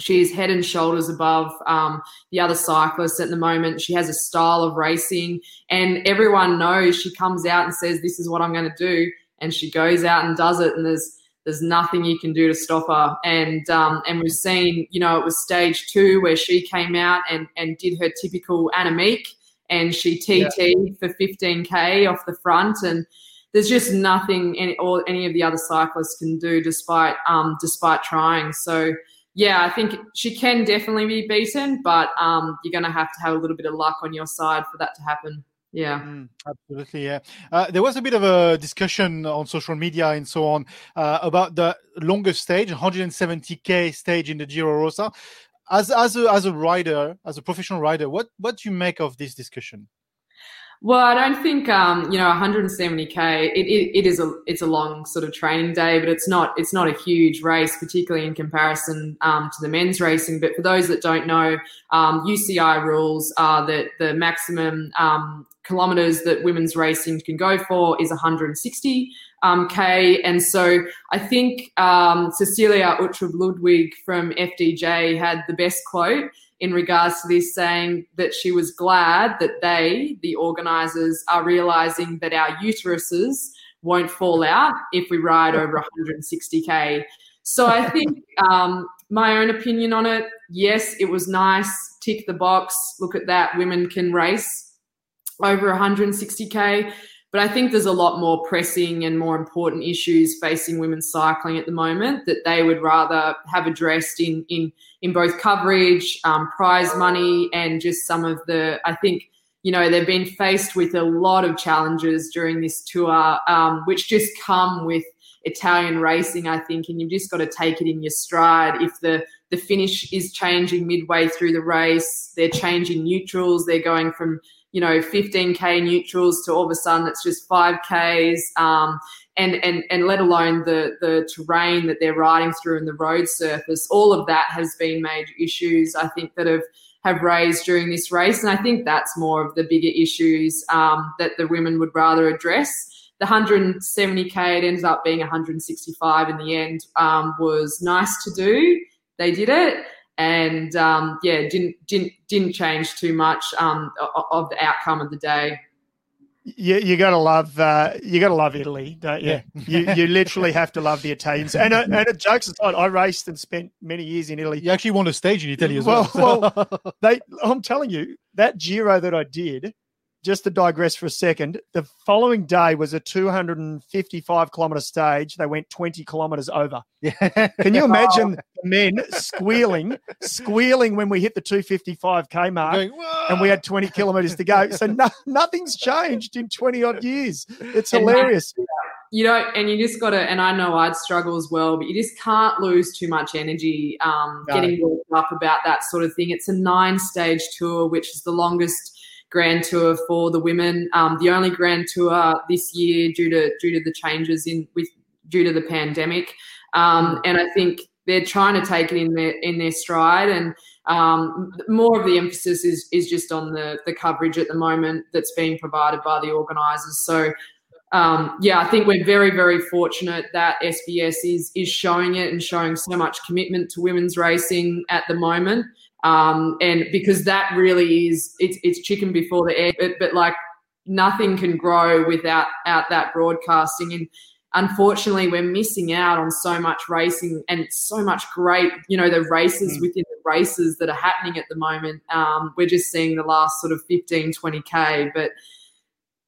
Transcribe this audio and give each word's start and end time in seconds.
she 0.00 0.20
is 0.20 0.32
head 0.32 0.50
and 0.50 0.64
shoulders 0.64 1.08
above 1.08 1.52
um, 1.66 2.02
the 2.32 2.40
other 2.40 2.54
cyclists 2.54 3.20
at 3.20 3.28
the 3.28 3.36
moment. 3.36 3.80
She 3.80 3.92
has 3.94 4.08
a 4.08 4.14
style 4.14 4.62
of 4.62 4.74
racing, 4.74 5.40
and 5.68 6.06
everyone 6.06 6.58
knows 6.58 7.00
she 7.00 7.14
comes 7.14 7.46
out 7.46 7.64
and 7.64 7.74
says, 7.74 8.00
"This 8.00 8.18
is 8.18 8.28
what 8.28 8.42
I'm 8.42 8.52
going 8.52 8.70
to 8.70 8.76
do," 8.76 9.10
and 9.38 9.54
she 9.54 9.70
goes 9.70 10.04
out 10.04 10.24
and 10.24 10.36
does 10.36 10.60
it. 10.60 10.74
And 10.74 10.84
there's 10.84 11.16
there's 11.44 11.62
nothing 11.62 12.04
you 12.04 12.18
can 12.18 12.32
do 12.32 12.48
to 12.48 12.54
stop 12.54 12.88
her. 12.88 13.16
And 13.24 13.68
um, 13.70 14.02
and 14.06 14.20
we've 14.20 14.32
seen, 14.32 14.86
you 14.90 15.00
know, 15.00 15.18
it 15.18 15.24
was 15.24 15.42
stage 15.42 15.86
two 15.92 16.20
where 16.20 16.36
she 16.36 16.66
came 16.66 16.94
out 16.94 17.22
and 17.30 17.46
and 17.56 17.76
did 17.78 17.98
her 18.00 18.10
typical 18.20 18.70
Annemiek, 18.74 19.26
and 19.68 19.94
she 19.94 20.18
TT 20.18 20.58
yeah. 20.58 20.92
for 20.98 21.08
15k 21.08 22.10
off 22.10 22.26
the 22.26 22.36
front 22.42 22.82
and 22.82 23.06
there's 23.52 23.68
just 23.68 23.92
nothing 23.92 24.56
any, 24.58 24.76
or 24.78 25.02
any 25.08 25.26
of 25.26 25.32
the 25.32 25.42
other 25.42 25.56
cyclists 25.56 26.16
can 26.18 26.38
do 26.38 26.62
despite 26.62 27.16
um, 27.28 27.56
despite 27.60 28.02
trying. 28.02 28.52
So 28.52 28.94
yeah, 29.34 29.64
I 29.64 29.70
think 29.70 29.94
she 30.14 30.34
can 30.34 30.64
definitely 30.64 31.06
be 31.06 31.28
beaten, 31.28 31.82
but 31.82 32.10
um, 32.18 32.58
you're 32.64 32.72
going 32.72 32.84
to 32.84 32.90
have 32.90 33.08
to 33.08 33.20
have 33.22 33.34
a 33.34 33.38
little 33.38 33.56
bit 33.56 33.66
of 33.66 33.74
luck 33.74 33.98
on 34.02 34.12
your 34.12 34.26
side 34.26 34.64
for 34.70 34.78
that 34.78 34.94
to 34.96 35.02
happen. 35.02 35.44
Yeah, 35.72 36.00
mm, 36.00 36.28
absolutely. 36.48 37.04
Yeah, 37.04 37.20
uh, 37.52 37.70
there 37.70 37.82
was 37.82 37.96
a 37.96 38.02
bit 38.02 38.14
of 38.14 38.24
a 38.24 38.58
discussion 38.58 39.24
on 39.24 39.46
social 39.46 39.76
media 39.76 40.08
and 40.10 40.26
so 40.26 40.48
on 40.48 40.66
uh, 40.96 41.20
about 41.22 41.54
the 41.54 41.76
longest 42.00 42.42
stage, 42.42 42.70
170k 42.70 43.94
stage 43.94 44.30
in 44.30 44.38
the 44.38 44.46
Giro 44.46 44.74
Rosa. 44.80 45.12
As 45.70 45.92
as 45.92 46.16
a 46.16 46.28
as 46.28 46.44
a 46.46 46.52
rider, 46.52 47.16
as 47.24 47.38
a 47.38 47.42
professional 47.42 47.80
rider, 47.80 48.08
what 48.08 48.30
what 48.38 48.56
do 48.56 48.68
you 48.68 48.74
make 48.74 49.00
of 49.00 49.16
this 49.16 49.36
discussion? 49.36 49.86
Well, 50.82 51.00
I 51.00 51.14
don't 51.14 51.42
think 51.42 51.68
um, 51.68 52.10
you 52.10 52.16
know 52.16 52.30
170k. 52.30 53.50
It, 53.54 53.66
it, 53.66 53.98
it 53.98 54.06
is 54.06 54.18
a 54.18 54.32
it's 54.46 54.62
a 54.62 54.66
long 54.66 55.04
sort 55.04 55.26
of 55.26 55.32
training 55.34 55.74
day, 55.74 55.98
but 55.98 56.08
it's 56.08 56.26
not 56.26 56.54
it's 56.56 56.72
not 56.72 56.88
a 56.88 56.92
huge 56.92 57.42
race, 57.42 57.76
particularly 57.76 58.26
in 58.26 58.34
comparison 58.34 59.18
um, 59.20 59.50
to 59.52 59.60
the 59.60 59.68
men's 59.68 60.00
racing. 60.00 60.40
But 60.40 60.56
for 60.56 60.62
those 60.62 60.88
that 60.88 61.02
don't 61.02 61.26
know, 61.26 61.58
um, 61.90 62.24
UCI 62.24 62.82
rules 62.82 63.30
are 63.36 63.66
that 63.66 63.88
the 63.98 64.14
maximum 64.14 64.90
um, 64.98 65.46
kilometers 65.64 66.22
that 66.22 66.44
women's 66.44 66.74
racing 66.74 67.20
can 67.20 67.36
go 67.36 67.58
for 67.58 68.00
is 68.00 68.08
160 68.08 69.10
um, 69.42 69.68
k. 69.68 70.22
And 70.22 70.42
so 70.42 70.82
I 71.12 71.18
think 71.18 71.72
um, 71.76 72.32
Cecilie 72.32 72.80
Uttrup 72.80 73.32
Ludwig 73.34 73.92
from 74.06 74.30
FDJ 74.30 75.18
had 75.18 75.44
the 75.46 75.54
best 75.54 75.82
quote 75.84 76.30
in 76.60 76.72
regards 76.72 77.22
to 77.22 77.28
this, 77.28 77.54
saying 77.54 78.06
that 78.16 78.34
she 78.34 78.52
was 78.52 78.70
glad 78.70 79.36
that 79.40 79.60
they, 79.62 80.18
the 80.22 80.34
organisers, 80.34 81.24
are 81.28 81.42
realising 81.42 82.18
that 82.20 82.32
our 82.32 82.56
uteruses 82.56 83.50
won't 83.82 84.10
fall 84.10 84.44
out 84.44 84.74
if 84.92 85.08
we 85.10 85.16
ride 85.18 85.54
over 85.54 85.82
160k. 85.96 87.02
So 87.42 87.66
I 87.66 87.88
think 87.90 88.18
um, 88.50 88.86
my 89.08 89.38
own 89.38 89.50
opinion 89.50 89.92
on 89.92 90.06
it, 90.06 90.26
yes, 90.50 90.94
it 91.00 91.06
was 91.06 91.28
nice. 91.28 91.96
Tick 92.00 92.26
the 92.26 92.34
box. 92.34 92.96
Look 93.00 93.14
at 93.14 93.26
that. 93.26 93.56
Women 93.56 93.88
can 93.88 94.12
race 94.12 94.76
over 95.42 95.72
160k. 95.72 96.92
But 97.32 97.40
I 97.42 97.48
think 97.48 97.70
there's 97.70 97.86
a 97.86 97.92
lot 97.92 98.18
more 98.18 98.42
pressing 98.44 99.04
and 99.04 99.18
more 99.18 99.36
important 99.36 99.84
issues 99.84 100.38
facing 100.40 100.80
women's 100.80 101.10
cycling 101.10 101.58
at 101.58 101.66
the 101.66 101.72
moment 101.72 102.26
that 102.26 102.44
they 102.44 102.64
would 102.64 102.82
rather 102.82 103.36
have 103.46 103.66
addressed 103.66 104.20
in 104.20 104.44
in 104.48 104.72
in 105.02 105.12
both 105.12 105.38
coverage, 105.38 106.20
um, 106.24 106.50
prize 106.56 106.94
money, 106.96 107.48
and 107.52 107.80
just 107.80 108.06
some 108.06 108.24
of 108.24 108.40
the. 108.46 108.80
I 108.84 108.96
think 108.96 109.30
you 109.62 109.70
know 109.70 109.88
they've 109.88 110.06
been 110.06 110.26
faced 110.26 110.74
with 110.74 110.94
a 110.94 111.02
lot 111.02 111.44
of 111.44 111.56
challenges 111.56 112.30
during 112.32 112.60
this 112.60 112.82
tour, 112.82 113.38
um, 113.46 113.82
which 113.84 114.08
just 114.08 114.32
come 114.44 114.84
with 114.84 115.04
Italian 115.44 116.00
racing. 116.00 116.48
I 116.48 116.58
think, 116.58 116.88
and 116.88 117.00
you've 117.00 117.10
just 117.10 117.30
got 117.30 117.38
to 117.38 117.46
take 117.46 117.80
it 117.80 117.88
in 117.88 118.02
your 118.02 118.10
stride. 118.10 118.82
If 118.82 118.98
the 119.00 119.24
the 119.50 119.56
finish 119.56 120.12
is 120.12 120.32
changing 120.32 120.88
midway 120.88 121.28
through 121.28 121.52
the 121.52 121.60
race, 121.60 122.32
they're 122.36 122.48
changing 122.48 123.04
neutrals. 123.04 123.66
They're 123.66 123.82
going 123.82 124.12
from 124.12 124.40
you 124.72 124.80
know 124.80 125.00
15k 125.00 125.82
neutrals 125.82 126.44
to 126.44 126.52
all 126.52 126.64
of 126.64 126.70
a 126.70 126.74
sudden 126.74 127.06
it's 127.06 127.22
just 127.22 127.48
5ks 127.48 128.40
um, 128.56 128.98
and 129.36 129.56
and 129.64 129.84
and 129.90 130.06
let 130.06 130.20
alone 130.20 130.60
the 130.64 130.96
the 131.00 131.28
terrain 131.34 131.86
that 131.86 131.98
they're 132.00 132.14
riding 132.14 132.52
through 132.52 132.78
and 132.78 132.88
the 132.88 132.94
road 132.94 133.28
surface 133.28 133.86
all 133.90 134.12
of 134.12 134.26
that 134.26 134.46
has 134.50 134.74
been 134.78 135.02
major 135.02 135.32
issues 135.38 135.94
i 135.94 136.08
think 136.08 136.34
that 136.34 136.46
have 136.46 136.62
have 137.02 137.22
raised 137.22 137.64
during 137.64 137.90
this 137.90 138.12
race 138.12 138.42
and 138.42 138.50
i 138.50 138.56
think 138.62 138.84
that's 138.84 139.16
more 139.16 139.44
of 139.44 139.54
the 139.54 139.64
bigger 139.64 139.90
issues 139.94 140.64
um, 140.68 141.12
that 141.18 141.32
the 141.36 141.46
women 141.46 141.78
would 141.78 141.94
rather 141.94 142.28
address. 142.28 142.86
The 143.18 143.26
170k 143.26 144.58
it 144.58 144.64
ended 144.64 144.84
up 144.84 145.04
being 145.04 145.18
165 145.18 146.28
in 146.30 146.38
the 146.38 146.56
end 146.56 146.86
um, 146.96 147.34
was 147.38 147.82
nice 147.82 148.24
to 148.24 148.30
do. 148.30 148.80
They 149.18 149.30
did 149.30 149.50
it 149.50 149.84
and 150.20 150.76
um, 150.76 151.18
yeah, 151.22 151.48
didn't 151.48 151.74
didn't 151.86 152.12
didn't 152.28 152.52
change 152.52 152.94
too 152.96 153.14
much 153.14 153.42
um, 153.58 153.90
of 154.30 154.50
the 154.50 154.62
outcome 154.62 155.00
of 155.00 155.10
the 155.10 155.16
day. 155.16 155.58
You, 156.44 156.76
you 156.76 156.96
gotta 156.98 157.16
love 157.16 157.58
uh, 157.58 157.94
you 158.02 158.20
gotta 158.20 158.34
love 158.34 158.54
Italy, 158.54 158.98
don't 159.00 159.22
you? 159.22 159.30
Yeah. 159.30 159.42
you 159.54 159.94
you 159.94 160.06
literally 160.08 160.52
have 160.52 160.72
to 160.72 160.82
love 160.82 161.00
the 161.00 161.10
Italians. 161.10 161.54
And 161.54 161.72
uh, 161.72 161.86
and 161.90 162.18
jokes 162.18 162.48
aside, 162.48 162.74
I 162.74 162.86
raced 162.86 163.28
and 163.28 163.38
spent 163.38 163.72
many 163.80 164.04
years 164.04 164.28
in 164.28 164.38
Italy. 164.38 164.60
You 164.60 164.70
actually 164.70 164.90
won 164.90 165.06
a 165.08 165.12
stage 165.14 165.42
in 165.42 165.50
Italy 165.50 165.78
as 165.78 165.86
well. 165.86 166.10
Well, 166.14 166.52
well 166.54 166.94
they 167.00 167.20
I'm 167.42 167.62
telling 167.62 167.88
you 167.88 168.16
that 168.34 168.58
Giro 168.58 169.00
that 169.00 169.14
I 169.14 169.24
did 169.24 169.72
just 170.22 170.44
to 170.44 170.50
digress 170.50 170.94
for 170.94 171.06
a 171.06 171.10
second, 171.10 171.60
the 171.72 171.82
following 172.04 172.44
day 172.44 172.74
was 172.74 172.92
a 172.92 173.00
255 173.00 174.52
kilometer 174.52 174.80
stage. 174.80 175.36
They 175.36 175.46
went 175.46 175.70
20 175.70 176.04
kilometers 176.04 176.48
over. 176.48 176.82
Yeah. 177.00 177.48
Can 177.60 177.74
you 177.74 177.84
imagine 177.86 178.32
the 178.32 178.68
men 178.68 178.98
squealing, 179.10 179.96
squealing 180.20 180.96
when 180.96 181.08
we 181.08 181.20
hit 181.20 181.34
the 181.34 181.42
255k 181.42 182.52
mark 182.52 182.74
Going, 182.74 182.92
and 183.30 183.40
we 183.40 183.48
had 183.48 183.62
20 183.62 183.88
kilometers 183.88 184.36
to 184.36 184.44
go? 184.44 184.70
So 184.70 184.86
no, 184.86 185.08
nothing's 185.26 185.76
changed 185.76 186.36
in 186.36 186.48
20 186.48 186.82
odd 186.84 187.02
years. 187.02 187.46
It's 187.60 187.90
hilarious. 187.90 188.52
You 189.12 189.24
know, 189.24 189.44
and 189.56 189.68
you 189.68 189.76
just 189.76 189.98
got 189.98 190.10
to, 190.10 190.20
and 190.20 190.40
I 190.40 190.56
know 190.56 190.76
I'd 190.76 190.94
struggle 190.94 191.36
as 191.36 191.48
well, 191.50 191.76
but 191.76 191.88
you 191.88 192.00
just 192.00 192.16
can't 192.18 192.60
lose 192.60 192.96
too 192.96 193.08
much 193.08 193.34
energy 193.34 193.98
um, 194.02 194.44
no. 194.46 194.54
getting 194.54 194.80
worked 194.80 195.10
up 195.12 195.32
about 195.32 195.60
that 195.64 195.82
sort 195.82 196.04
of 196.04 196.14
thing. 196.14 196.30
It's 196.30 196.46
a 196.46 196.52
nine 196.52 196.98
stage 196.98 197.42
tour, 197.56 197.88
which 197.88 198.14
is 198.14 198.22
the 198.22 198.30
longest 198.30 198.99
Grand 199.30 199.64
Tour 199.64 199.96
for 200.06 200.30
the 200.30 200.40
women. 200.40 200.88
Um, 200.92 201.16
the 201.20 201.30
only 201.30 201.50
Grand 201.50 201.86
Tour 201.92 202.34
this 202.48 202.74
year 202.74 203.12
due 203.12 203.30
to 203.30 203.52
due 203.60 203.72
to 203.72 203.84
the 203.84 203.92
changes 203.92 204.46
in 204.46 204.66
with 204.74 204.88
due 205.28 205.44
to 205.44 205.52
the 205.52 205.62
pandemic, 205.62 206.34
um, 206.74 207.20
and 207.24 207.38
I 207.38 207.48
think 207.54 207.80
they're 208.06 208.24
trying 208.24 208.60
to 208.60 208.66
take 208.66 208.90
it 208.92 208.98
in 208.98 209.14
their 209.14 209.30
in 209.42 209.58
their 209.58 209.72
stride 209.72 210.28
and. 210.28 210.54
Um, 210.86 211.52
more 211.68 212.00
of 212.00 212.06
the 212.06 212.16
emphasis 212.16 212.64
is 212.64 212.88
is 212.90 213.08
just 213.08 213.30
on 213.30 213.52
the 213.52 213.78
the 213.84 213.94
coverage 213.94 214.38
at 214.38 214.48
the 214.48 214.54
moment 214.54 215.04
that's 215.12 215.30
being 215.36 215.58
provided 215.58 216.00
by 216.02 216.20
the 216.20 216.30
organisers. 216.30 217.04
So 217.04 217.32
um, 217.92 218.38
yeah, 218.40 218.60
I 218.60 218.66
think 218.66 218.86
we're 218.86 219.04
very, 219.04 219.30
very 219.30 219.60
fortunate 219.60 220.26
that 220.32 220.56
SBS 220.62 221.16
is 221.24 221.50
is 221.56 221.68
showing 221.68 222.14
it 222.14 222.32
and 222.32 222.42
showing 222.42 222.76
so 222.76 222.96
much 222.96 223.18
commitment 223.26 223.70
to 223.72 223.80
women's 223.80 224.16
racing 224.16 224.84
at 224.88 225.04
the 225.08 225.14
moment. 225.14 225.66
Um, 226.02 226.56
and 226.60 226.86
because 226.92 227.24
that 227.24 227.54
really 227.54 228.08
is 228.08 228.34
it's 228.38 228.58
it's 228.62 228.80
chicken 228.80 229.12
before 229.12 229.46
the 229.46 229.58
egg, 229.58 229.76
but, 229.78 229.92
but 229.98 230.14
like 230.14 230.34
nothing 230.86 231.36
can 231.36 231.56
grow 231.56 232.06
without 232.06 232.46
out 232.66 232.84
that 232.90 233.12
broadcasting 233.12 233.92
and 233.92 234.08
unfortunately 234.54 235.28
we're 235.28 235.42
missing 235.42 235.92
out 235.92 236.18
on 236.18 236.30
so 236.30 236.58
much 236.58 236.88
racing 236.88 237.42
and 237.48 237.66
so 237.70 238.02
much 238.02 238.24
great 238.34 238.72
you 238.88 238.96
know 238.96 239.08
the 239.08 239.22
races 239.24 239.78
mm. 239.78 239.80
within 239.82 240.04
the 240.10 240.16
races 240.24 240.78
that 240.78 240.88
are 240.88 240.96
happening 240.96 241.38
at 241.38 241.44
the 241.48 241.54
moment 241.54 242.02
um, 242.10 242.52
we're 242.56 242.66
just 242.66 242.90
seeing 242.90 243.16
the 243.16 243.22
last 243.22 243.60
sort 243.60 243.72
of 243.72 243.80
15 243.88 244.32
20k 244.32 245.10
but 245.14 245.30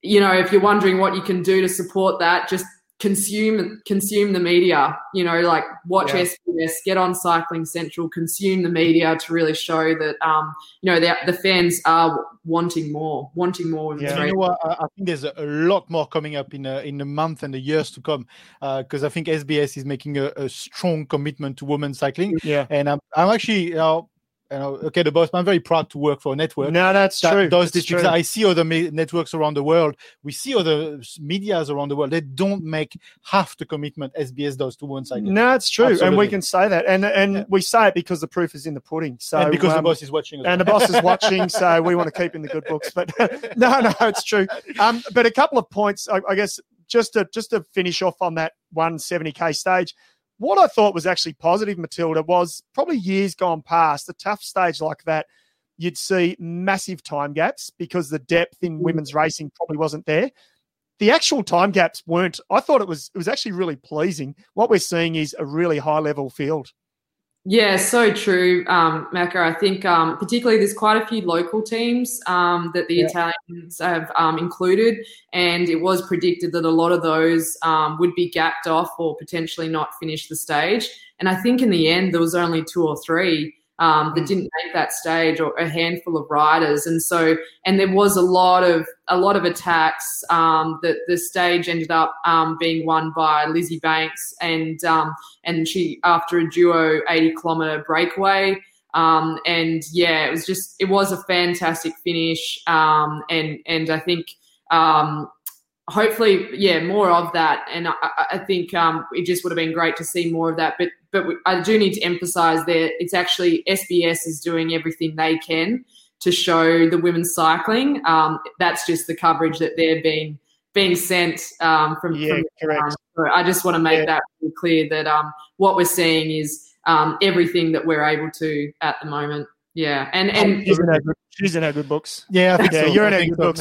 you 0.02 0.20
know 0.20 0.32
if 0.32 0.52
you're 0.52 0.60
wondering 0.60 0.98
what 0.98 1.14
you 1.16 1.22
can 1.22 1.42
do 1.42 1.60
to 1.60 1.68
support 1.68 2.18
that 2.20 2.48
just 2.48 2.66
consume 3.02 3.82
consume 3.84 4.32
the 4.32 4.38
media 4.38 4.96
you 5.12 5.24
know 5.24 5.40
like 5.40 5.64
watch 5.88 6.14
yeah. 6.14 6.24
SBS 6.24 6.74
get 6.84 6.96
on 6.96 7.16
cycling 7.16 7.64
central 7.64 8.08
consume 8.08 8.62
the 8.62 8.68
media 8.68 9.16
to 9.16 9.32
really 9.32 9.54
show 9.54 9.92
that 9.98 10.14
um 10.24 10.54
you 10.82 10.92
know 10.92 11.00
the, 11.00 11.12
the 11.26 11.32
fans 11.32 11.80
are 11.84 12.24
wanting 12.44 12.92
more 12.92 13.28
wanting 13.34 13.68
more 13.68 13.98
yeah. 13.98 14.10
you 14.10 14.26
know 14.26 14.38
what 14.38 14.56
I, 14.64 14.86
think 14.94 15.08
there's 15.08 15.24
a, 15.24 15.32
lot 15.36 15.90
more 15.90 16.06
coming 16.06 16.36
up 16.36 16.54
in 16.54 16.64
a, 16.64 16.78
in 16.82 17.00
a 17.00 17.04
month 17.04 17.42
and 17.42 17.52
the 17.52 17.58
years 17.58 17.90
to 17.90 18.00
come 18.00 18.24
because 18.60 19.02
uh, 19.02 19.06
I 19.06 19.08
think 19.08 19.26
SBS 19.26 19.76
is 19.76 19.84
making 19.84 20.18
a, 20.18 20.26
a, 20.36 20.48
strong 20.48 21.04
commitment 21.06 21.56
to 21.56 21.64
women's 21.64 21.98
cycling 21.98 22.38
yeah 22.44 22.68
and 22.70 22.88
I'm, 22.88 23.00
I'm 23.16 23.30
actually 23.30 23.70
you 23.70 23.74
know 23.74 24.08
you 24.52 24.58
know, 24.58 24.74
okay, 24.76 25.02
the 25.02 25.10
boss. 25.10 25.30
I'm 25.32 25.44
very 25.44 25.60
proud 25.60 25.88
to 25.90 25.98
work 25.98 26.20
for 26.20 26.34
a 26.34 26.36
network. 26.36 26.70
No, 26.72 26.92
that's 26.92 27.20
that 27.20 27.32
true. 27.32 27.48
Does 27.48 27.70
that's 27.70 27.88
this. 27.88 28.04
I 28.04 28.20
see 28.20 28.44
other 28.44 28.64
me- 28.64 28.90
networks 28.90 29.32
around 29.32 29.54
the 29.54 29.62
world. 29.62 29.96
We 30.22 30.32
see 30.32 30.54
other 30.54 31.00
media's 31.18 31.70
around 31.70 31.88
the 31.88 31.96
world. 31.96 32.10
They 32.10 32.20
don't 32.20 32.62
make 32.62 32.98
half 33.22 33.56
the 33.56 33.64
commitment 33.64 34.12
SBS 34.14 34.58
does 34.58 34.76
to 34.76 34.86
one 34.86 35.06
side. 35.06 35.22
No, 35.22 35.54
it's 35.54 35.70
true, 35.70 35.86
Absolutely. 35.86 36.06
and 36.08 36.16
we 36.18 36.28
can 36.28 36.42
say 36.42 36.68
that, 36.68 36.84
and 36.86 37.04
and 37.04 37.34
yeah. 37.34 37.44
we 37.48 37.62
say 37.62 37.88
it 37.88 37.94
because 37.94 38.20
the 38.20 38.28
proof 38.28 38.54
is 38.54 38.66
in 38.66 38.74
the 38.74 38.80
pudding. 38.80 39.16
So 39.20 39.38
and 39.38 39.50
because 39.50 39.70
um, 39.70 39.76
the 39.76 39.82
boss 39.82 40.02
is 40.02 40.10
watching, 40.10 40.44
and 40.44 40.60
the 40.60 40.66
boss 40.66 40.90
is 40.90 41.02
watching, 41.02 41.48
so 41.48 41.80
we 41.80 41.94
want 41.94 42.12
to 42.12 42.22
keep 42.22 42.34
in 42.34 42.42
the 42.42 42.48
good 42.48 42.64
books. 42.64 42.90
But 42.90 43.10
no, 43.56 43.80
no, 43.80 43.94
it's 44.02 44.22
true. 44.22 44.46
Um, 44.78 45.02
but 45.14 45.24
a 45.24 45.30
couple 45.30 45.58
of 45.58 45.70
points, 45.70 46.08
I, 46.08 46.20
I 46.28 46.34
guess, 46.34 46.60
just 46.88 47.14
to 47.14 47.26
just 47.32 47.50
to 47.50 47.62
finish 47.72 48.02
off 48.02 48.20
on 48.20 48.34
that 48.34 48.52
170k 48.76 49.56
stage 49.56 49.94
what 50.42 50.58
I 50.58 50.66
thought 50.66 50.94
was 50.94 51.06
actually 51.06 51.34
positive, 51.34 51.78
Matilda, 51.78 52.22
was 52.22 52.62
probably 52.74 52.96
years 52.96 53.34
gone 53.34 53.62
past, 53.62 54.08
a 54.08 54.12
tough 54.14 54.42
stage 54.42 54.80
like 54.80 55.04
that, 55.04 55.26
you'd 55.78 55.96
see 55.96 56.36
massive 56.38 57.02
time 57.02 57.32
gaps 57.32 57.70
because 57.78 58.10
the 58.10 58.18
depth 58.18 58.58
in 58.62 58.78
mm. 58.78 58.82
women's 58.82 59.14
racing 59.14 59.52
probably 59.54 59.76
wasn't 59.76 60.04
there. 60.04 60.30
The 60.98 61.12
actual 61.12 61.44
time 61.44 61.70
gaps 61.70 62.02
weren't. 62.06 62.40
I 62.50 62.60
thought 62.60 62.80
it 62.80 62.88
was 62.88 63.10
it 63.14 63.18
was 63.18 63.28
actually 63.28 63.52
really 63.52 63.76
pleasing. 63.76 64.34
What 64.54 64.68
we're 64.68 64.78
seeing 64.78 65.14
is 65.14 65.34
a 65.38 65.46
really 65.46 65.78
high 65.78 65.98
level 66.00 66.28
field. 66.28 66.72
Yeah, 67.44 67.76
so 67.76 68.12
true, 68.12 68.64
um, 68.68 69.08
Macca. 69.12 69.36
I 69.36 69.52
think 69.52 69.84
um, 69.84 70.16
particularly 70.16 70.58
there's 70.58 70.74
quite 70.74 71.02
a 71.02 71.06
few 71.06 71.22
local 71.22 71.60
teams 71.60 72.20
um, 72.28 72.70
that 72.72 72.86
the 72.86 72.94
yeah. 72.94 73.06
Italians 73.06 73.80
have 73.80 74.12
um, 74.14 74.38
included, 74.38 75.04
and 75.32 75.68
it 75.68 75.80
was 75.80 76.06
predicted 76.06 76.52
that 76.52 76.64
a 76.64 76.70
lot 76.70 76.92
of 76.92 77.02
those 77.02 77.56
um, 77.62 77.98
would 77.98 78.14
be 78.14 78.30
gapped 78.30 78.68
off 78.68 78.90
or 78.96 79.16
potentially 79.16 79.68
not 79.68 79.88
finish 79.98 80.28
the 80.28 80.36
stage. 80.36 80.88
And 81.18 81.28
I 81.28 81.34
think 81.34 81.62
in 81.62 81.70
the 81.70 81.88
end 81.88 82.14
there 82.14 82.20
was 82.20 82.36
only 82.36 82.62
two 82.62 82.86
or 82.86 82.96
three 83.04 83.52
um, 83.82 84.12
that 84.14 84.20
hmm. 84.20 84.26
didn't 84.26 84.50
make 84.62 84.72
that 84.72 84.92
stage, 84.92 85.40
or 85.40 85.52
a 85.56 85.68
handful 85.68 86.16
of 86.16 86.30
riders. 86.30 86.86
And 86.86 87.02
so, 87.02 87.36
and 87.66 87.80
there 87.80 87.90
was 87.90 88.16
a 88.16 88.22
lot 88.22 88.62
of 88.62 88.86
a 89.08 89.18
lot 89.18 89.34
of 89.34 89.44
attacks. 89.44 90.22
Um, 90.30 90.78
that 90.82 90.98
the 91.08 91.18
stage 91.18 91.68
ended 91.68 91.90
up 91.90 92.14
um, 92.24 92.56
being 92.60 92.86
won 92.86 93.12
by 93.14 93.46
Lizzie 93.46 93.80
Banks, 93.80 94.34
and 94.40 94.82
um, 94.84 95.12
and 95.44 95.66
she 95.66 95.98
after 96.04 96.38
a 96.38 96.48
duo 96.48 97.00
eighty 97.08 97.34
kilometer 97.34 97.82
breakaway. 97.84 98.56
Um, 98.94 99.38
and 99.46 99.82
yeah, 99.92 100.26
it 100.26 100.30
was 100.30 100.46
just 100.46 100.76
it 100.78 100.88
was 100.88 101.10
a 101.10 101.22
fantastic 101.24 101.94
finish. 102.04 102.62
Um, 102.68 103.24
and 103.30 103.58
and 103.66 103.90
I 103.90 103.98
think 103.98 104.28
hopefully, 105.88 106.48
yeah, 106.52 106.80
more 106.84 107.10
of 107.10 107.32
that. 107.32 107.66
And 107.70 107.88
I, 107.88 107.94
I 108.30 108.38
think 108.38 108.74
um, 108.74 109.04
it 109.12 109.26
just 109.26 109.42
would 109.42 109.50
have 109.50 109.56
been 109.56 109.72
great 109.72 109.96
to 109.96 110.04
see 110.04 110.30
more 110.30 110.50
of 110.50 110.56
that. 110.58 110.74
But 110.78 110.90
but 111.12 111.26
I 111.46 111.60
do 111.60 111.78
need 111.78 111.92
to 111.94 112.00
emphasise 112.02 112.64
that 112.64 112.92
it's 112.98 113.14
actually 113.14 113.62
SBS 113.68 114.26
is 114.26 114.40
doing 114.40 114.74
everything 114.74 115.14
they 115.16 115.38
can 115.38 115.84
to 116.20 116.32
show 116.32 116.88
the 116.88 116.98
women's 116.98 117.34
cycling. 117.34 118.00
Um, 118.06 118.38
that's 118.58 118.86
just 118.86 119.06
the 119.06 119.14
coverage 119.14 119.58
that 119.58 119.72
they're 119.76 120.02
being 120.02 120.38
being 120.72 120.96
sent 120.96 121.42
um, 121.60 121.96
from. 122.00 122.16
Yeah, 122.16 122.34
from, 122.34 122.44
correct. 122.62 122.96
So 123.16 123.28
I 123.30 123.42
just 123.42 123.64
want 123.64 123.74
to 123.74 123.78
make 123.78 124.00
yeah. 124.00 124.06
that 124.06 124.22
really 124.40 124.54
clear 124.56 124.88
that 124.88 125.06
um, 125.06 125.32
what 125.58 125.76
we're 125.76 125.84
seeing 125.84 126.30
is 126.30 126.72
um, 126.86 127.18
everything 127.22 127.72
that 127.72 127.84
we're 127.84 128.04
able 128.04 128.30
to 128.30 128.72
at 128.80 128.96
the 129.02 129.08
moment. 129.08 129.46
Yeah, 129.74 130.10
and 130.12 130.30
and 130.30 130.66
she's 130.66 130.78
in 130.78 130.88
our 130.88 131.00
good, 131.00 131.14
she's 131.30 131.56
in 131.56 131.64
our 131.64 131.72
good 131.72 131.88
books. 131.88 132.26
Yeah, 132.30 132.58
yeah, 132.60 132.70
so. 132.70 132.86
you're 132.86 133.06
in 133.06 133.14
our 133.14 133.24
good 133.24 133.36
so. 133.36 133.42
books. 133.42 133.60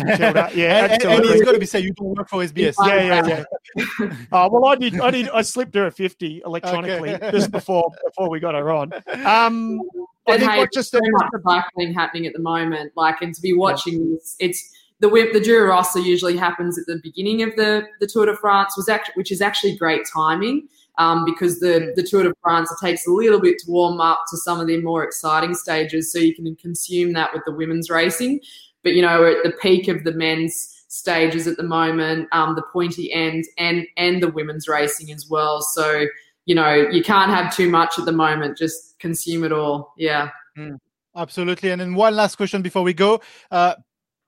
yeah, 0.56 0.88
and, 0.92 1.04
and 1.06 1.24
he's 1.24 1.42
got 1.42 1.54
to 1.54 1.60
be 1.60 1.66
saying 1.66 1.86
you 1.86 1.94
don't 1.94 2.18
work 2.18 2.28
for 2.28 2.44
SBS. 2.44 2.76
Yeah, 2.86 3.24
yeah, 3.26 3.44
yeah. 3.78 4.16
uh, 4.34 4.50
well, 4.52 4.66
I 4.66 4.76
did, 4.76 5.00
I 5.00 5.10
did, 5.12 5.30
I 5.30 5.42
slipped 5.42 5.74
her 5.76 5.86
a 5.86 5.92
fifty 5.92 6.42
electronically 6.46 7.16
okay. 7.16 7.32
just 7.32 7.50
before 7.50 7.90
before 8.06 8.30
we 8.30 8.42
got 8.42 8.56
her 8.56 8.72
on. 8.72 8.92
Um, 9.26 9.80
I 10.28 10.38
think 10.38 10.52
hey, 10.52 10.68
just 10.74 10.92
so 10.92 11.00
much 11.02 11.30
cycling 11.48 11.94
happening 11.94 12.28
at 12.28 12.34
the 12.34 12.42
moment, 12.42 12.92
like, 12.98 13.22
and 13.22 13.34
to 13.34 13.42
be 13.42 13.54
watching 13.54 13.94
yeah. 13.94 14.16
this, 14.16 14.36
it's 14.40 14.76
the 15.00 15.08
the 15.08 15.40
Giro 15.40 15.70
Rosa 15.70 16.02
usually 16.02 16.36
happens 16.36 16.78
at 16.78 16.88
the 16.88 17.00
beginning 17.02 17.42
of 17.42 17.56
the 17.56 17.88
the 18.02 18.08
Tour 18.08 18.26
de 18.26 18.36
France, 18.36 18.76
was 18.76 18.90
actually 18.90 19.14
which 19.16 19.32
is 19.32 19.42
actually 19.42 19.78
great 19.78 20.02
timing 20.14 20.68
um, 21.02 21.26
because 21.26 21.60
the, 21.60 21.68
mm. 21.68 21.96
the 21.96 22.04
Tour 22.04 22.24
de 22.24 22.34
France 22.44 22.72
it 22.72 22.86
takes 22.86 23.08
a 23.08 23.12
little 23.12 23.42
bit 23.42 23.58
to 23.60 23.72
warm 23.72 24.00
up 24.00 24.24
to 24.30 24.38
some 24.38 24.60
of 24.60 24.68
the 24.68 24.80
more 24.82 25.04
exciting 25.04 25.56
stages, 25.56 26.12
so 26.12 26.20
you 26.20 26.36
can 26.36 26.56
consume 26.56 27.14
that 27.14 27.34
with 27.34 27.42
the 27.46 27.52
women's 27.52 27.90
racing. 27.90 28.40
But 28.84 28.94
you 28.94 29.02
know, 29.02 29.20
we're 29.20 29.38
at 29.38 29.44
the 29.44 29.58
peak 29.62 29.88
of 29.88 30.04
the 30.04 30.14
men's 30.14 30.86
stages 30.88 31.48
at 31.48 31.58
the 31.58 31.64
moment, 31.64 32.28
um, 32.32 32.56
the 32.56 32.64
pointy 32.72 33.12
end, 33.12 33.46
and 33.58 33.88
and 33.98 34.22
the 34.22 34.30
women's 34.30 34.68
racing 34.68 35.12
as 35.12 35.28
well. 35.28 35.62
So 35.62 36.06
you 36.46 36.56
know, 36.56 36.74
you 36.74 37.04
can't 37.04 37.32
have 37.32 37.56
too 37.56 37.70
much 37.70 37.98
at 37.98 38.06
the 38.06 38.12
moment. 38.12 38.58
Just 38.58 39.00
consume 39.00 39.44
it 39.44 39.52
all. 39.52 39.94
Yeah. 39.98 40.30
Mm. 40.58 40.78
Absolutely. 41.16 41.72
And 41.72 41.82
then 41.82 41.96
one 41.96 42.16
last 42.16 42.36
question 42.36 42.62
before 42.62 42.84
we 42.84 42.94
go. 42.94 43.22
Uh, 43.50 43.76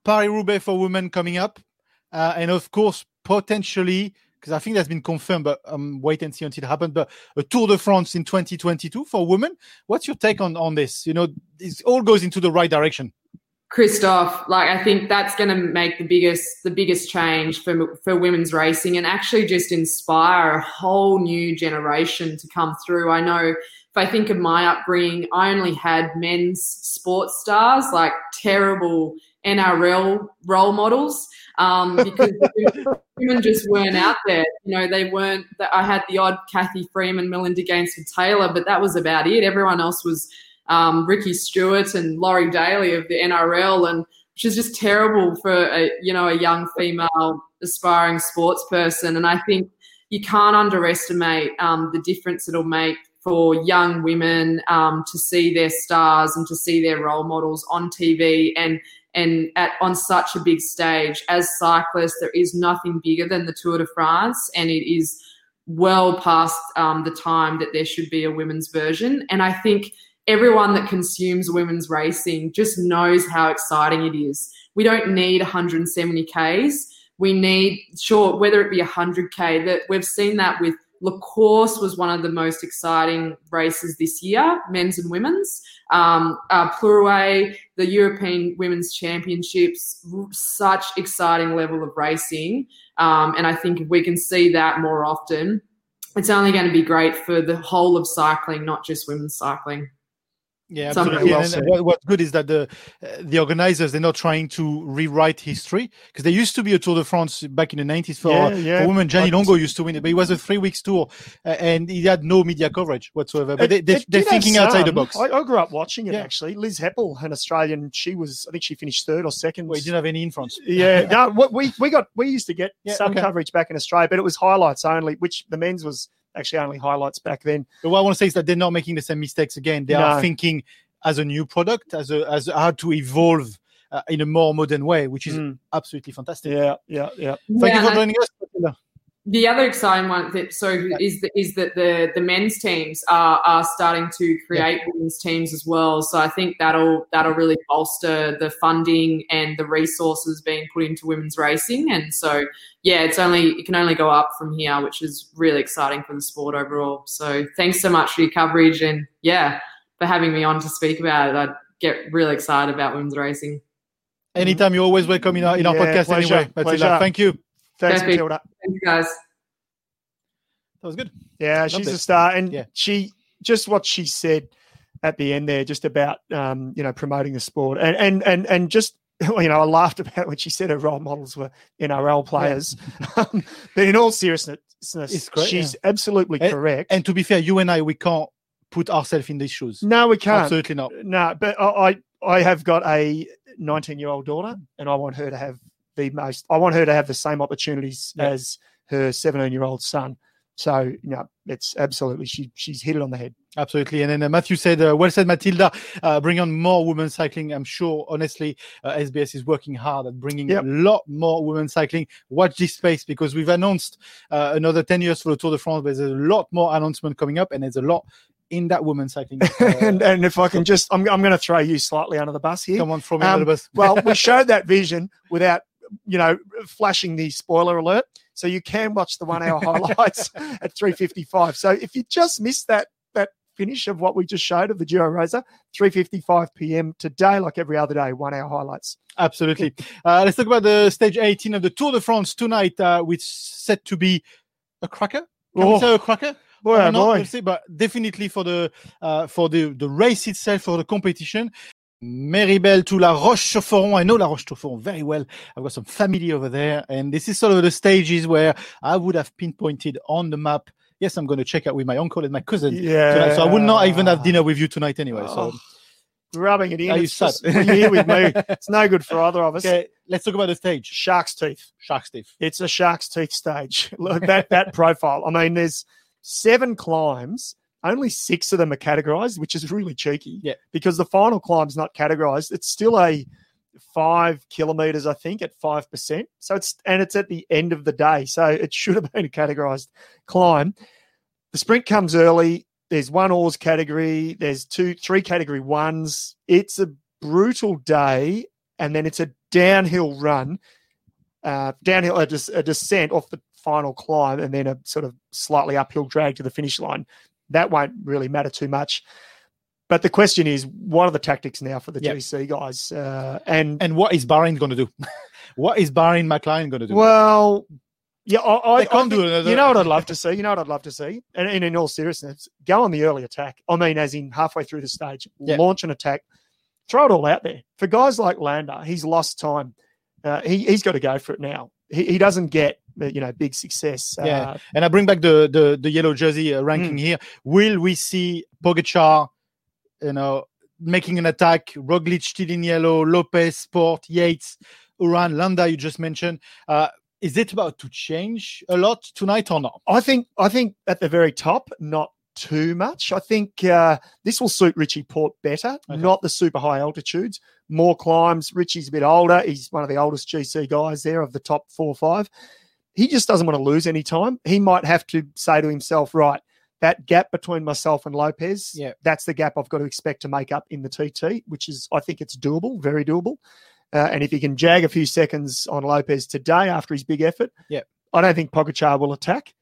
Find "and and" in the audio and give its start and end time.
58.56-59.48, 177.78-178.22, 177.96-178.46, 178.22-178.70, 219.80-220.24, 313.46-313.96, 321.34-321.62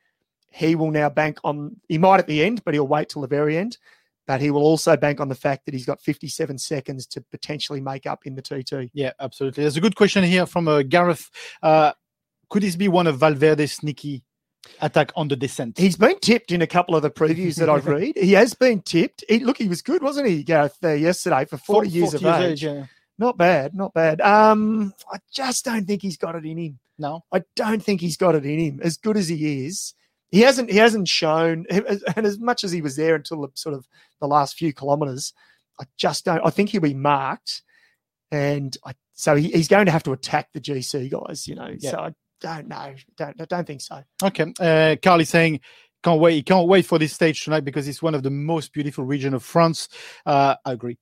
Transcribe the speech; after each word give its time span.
He 0.50 0.74
will 0.74 0.90
now 0.90 1.08
bank 1.08 1.38
on, 1.44 1.76
he 1.88 1.96
might 1.96 2.18
at 2.18 2.26
the 2.26 2.42
end, 2.42 2.62
but 2.64 2.74
he'll 2.74 2.88
wait 2.88 3.08
till 3.08 3.22
the 3.22 3.28
very 3.28 3.56
end. 3.56 3.78
But 4.26 4.40
he 4.40 4.50
will 4.50 4.62
also 4.62 4.96
bank 4.96 5.20
on 5.20 5.28
the 5.28 5.34
fact 5.34 5.64
that 5.64 5.74
he's 5.74 5.86
got 5.86 6.00
57 6.00 6.56
seconds 6.58 7.06
to 7.08 7.20
potentially 7.20 7.80
make 7.80 8.06
up 8.06 8.20
in 8.24 8.34
the 8.34 8.42
TT. 8.42 8.90
Yeah, 8.94 9.12
absolutely. 9.18 9.62
There's 9.62 9.76
a 9.76 9.80
good 9.80 9.96
question 9.96 10.22
here 10.22 10.46
from 10.46 10.68
uh, 10.68 10.82
Gareth. 10.82 11.28
Uh, 11.62 11.92
could 12.52 12.62
this 12.62 12.76
be 12.76 12.86
one 12.86 13.06
of 13.06 13.16
Valverde's 13.16 13.72
sneaky 13.72 14.22
attack 14.82 15.10
on 15.16 15.28
the 15.28 15.36
descent. 15.36 15.78
He's 15.78 15.96
been 15.96 16.18
tipped 16.18 16.52
in 16.52 16.60
a 16.60 16.66
couple 16.66 16.94
of 16.94 17.00
the 17.00 17.10
previews 17.10 17.56
that 17.56 17.70
I've 17.70 17.86
read. 17.98 18.16
He 18.18 18.32
has 18.32 18.52
been 18.52 18.82
tipped. 18.82 19.24
He, 19.26 19.38
look, 19.38 19.56
he 19.56 19.68
was 19.68 19.80
good, 19.80 20.02
wasn't 20.02 20.28
he, 20.28 20.42
Gareth, 20.42 20.76
uh, 20.84 20.90
yesterday 20.90 21.46
for 21.46 21.56
40, 21.56 21.88
40 21.88 21.88
years 21.88 22.10
40 22.10 22.26
of 22.26 22.34
age. 22.34 22.52
age 22.52 22.64
yeah. 22.64 22.86
Not 23.18 23.38
bad, 23.38 23.74
not 23.74 23.94
bad. 23.94 24.20
Um, 24.20 24.92
I 25.10 25.18
just 25.32 25.64
don't 25.64 25.86
think 25.86 26.02
he's 26.02 26.18
got 26.18 26.34
it 26.34 26.44
in 26.44 26.58
him. 26.58 26.78
No, 26.98 27.24
I 27.32 27.42
don't 27.56 27.82
think 27.82 28.02
he's 28.02 28.18
got 28.18 28.34
it 28.34 28.44
in 28.44 28.58
him. 28.58 28.80
As 28.82 28.98
good 28.98 29.16
as 29.16 29.28
he 29.28 29.64
is, 29.64 29.94
he 30.30 30.40
hasn't. 30.40 30.70
He 30.70 30.76
hasn't 30.76 31.08
shown. 31.08 31.64
And 31.70 32.26
as 32.26 32.38
much 32.38 32.64
as 32.64 32.72
he 32.72 32.82
was 32.82 32.96
there 32.96 33.14
until 33.14 33.42
the, 33.42 33.48
sort 33.54 33.74
of 33.74 33.86
the 34.20 34.28
last 34.28 34.56
few 34.56 34.74
kilometres, 34.74 35.32
I 35.80 35.84
just 35.96 36.26
don't. 36.26 36.44
I 36.44 36.50
think 36.50 36.70
he'll 36.70 36.80
be 36.80 36.94
marked, 36.94 37.62
and 38.30 38.76
I, 38.84 38.92
so 39.14 39.36
he, 39.36 39.50
he's 39.50 39.68
going 39.68 39.86
to 39.86 39.92
have 39.92 40.02
to 40.04 40.12
attack 40.12 40.48
the 40.52 40.60
GC 40.60 41.10
guys. 41.10 41.46
You 41.46 41.54
know, 41.54 41.74
yeah. 41.78 41.90
so 41.90 41.98
I 41.98 42.14
don't 42.42 42.68
know. 42.68 42.94
Don't 43.16 43.40
I 43.40 43.44
don't 43.44 43.66
think 43.66 43.80
so. 43.80 44.02
Okay, 44.22 44.52
uh, 44.60 44.96
Carly 45.02 45.24
saying 45.24 45.60
can't 46.02 46.20
wait. 46.20 46.34
He 46.34 46.42
can't 46.42 46.68
wait 46.68 46.84
for 46.84 46.98
this 46.98 47.12
stage 47.12 47.44
tonight 47.44 47.64
because 47.64 47.86
it's 47.88 48.02
one 48.02 48.14
of 48.14 48.22
the 48.22 48.30
most 48.30 48.72
beautiful 48.72 49.04
region 49.04 49.34
of 49.34 49.42
France. 49.42 49.88
Uh, 50.26 50.56
I 50.64 50.72
agree. 50.72 50.98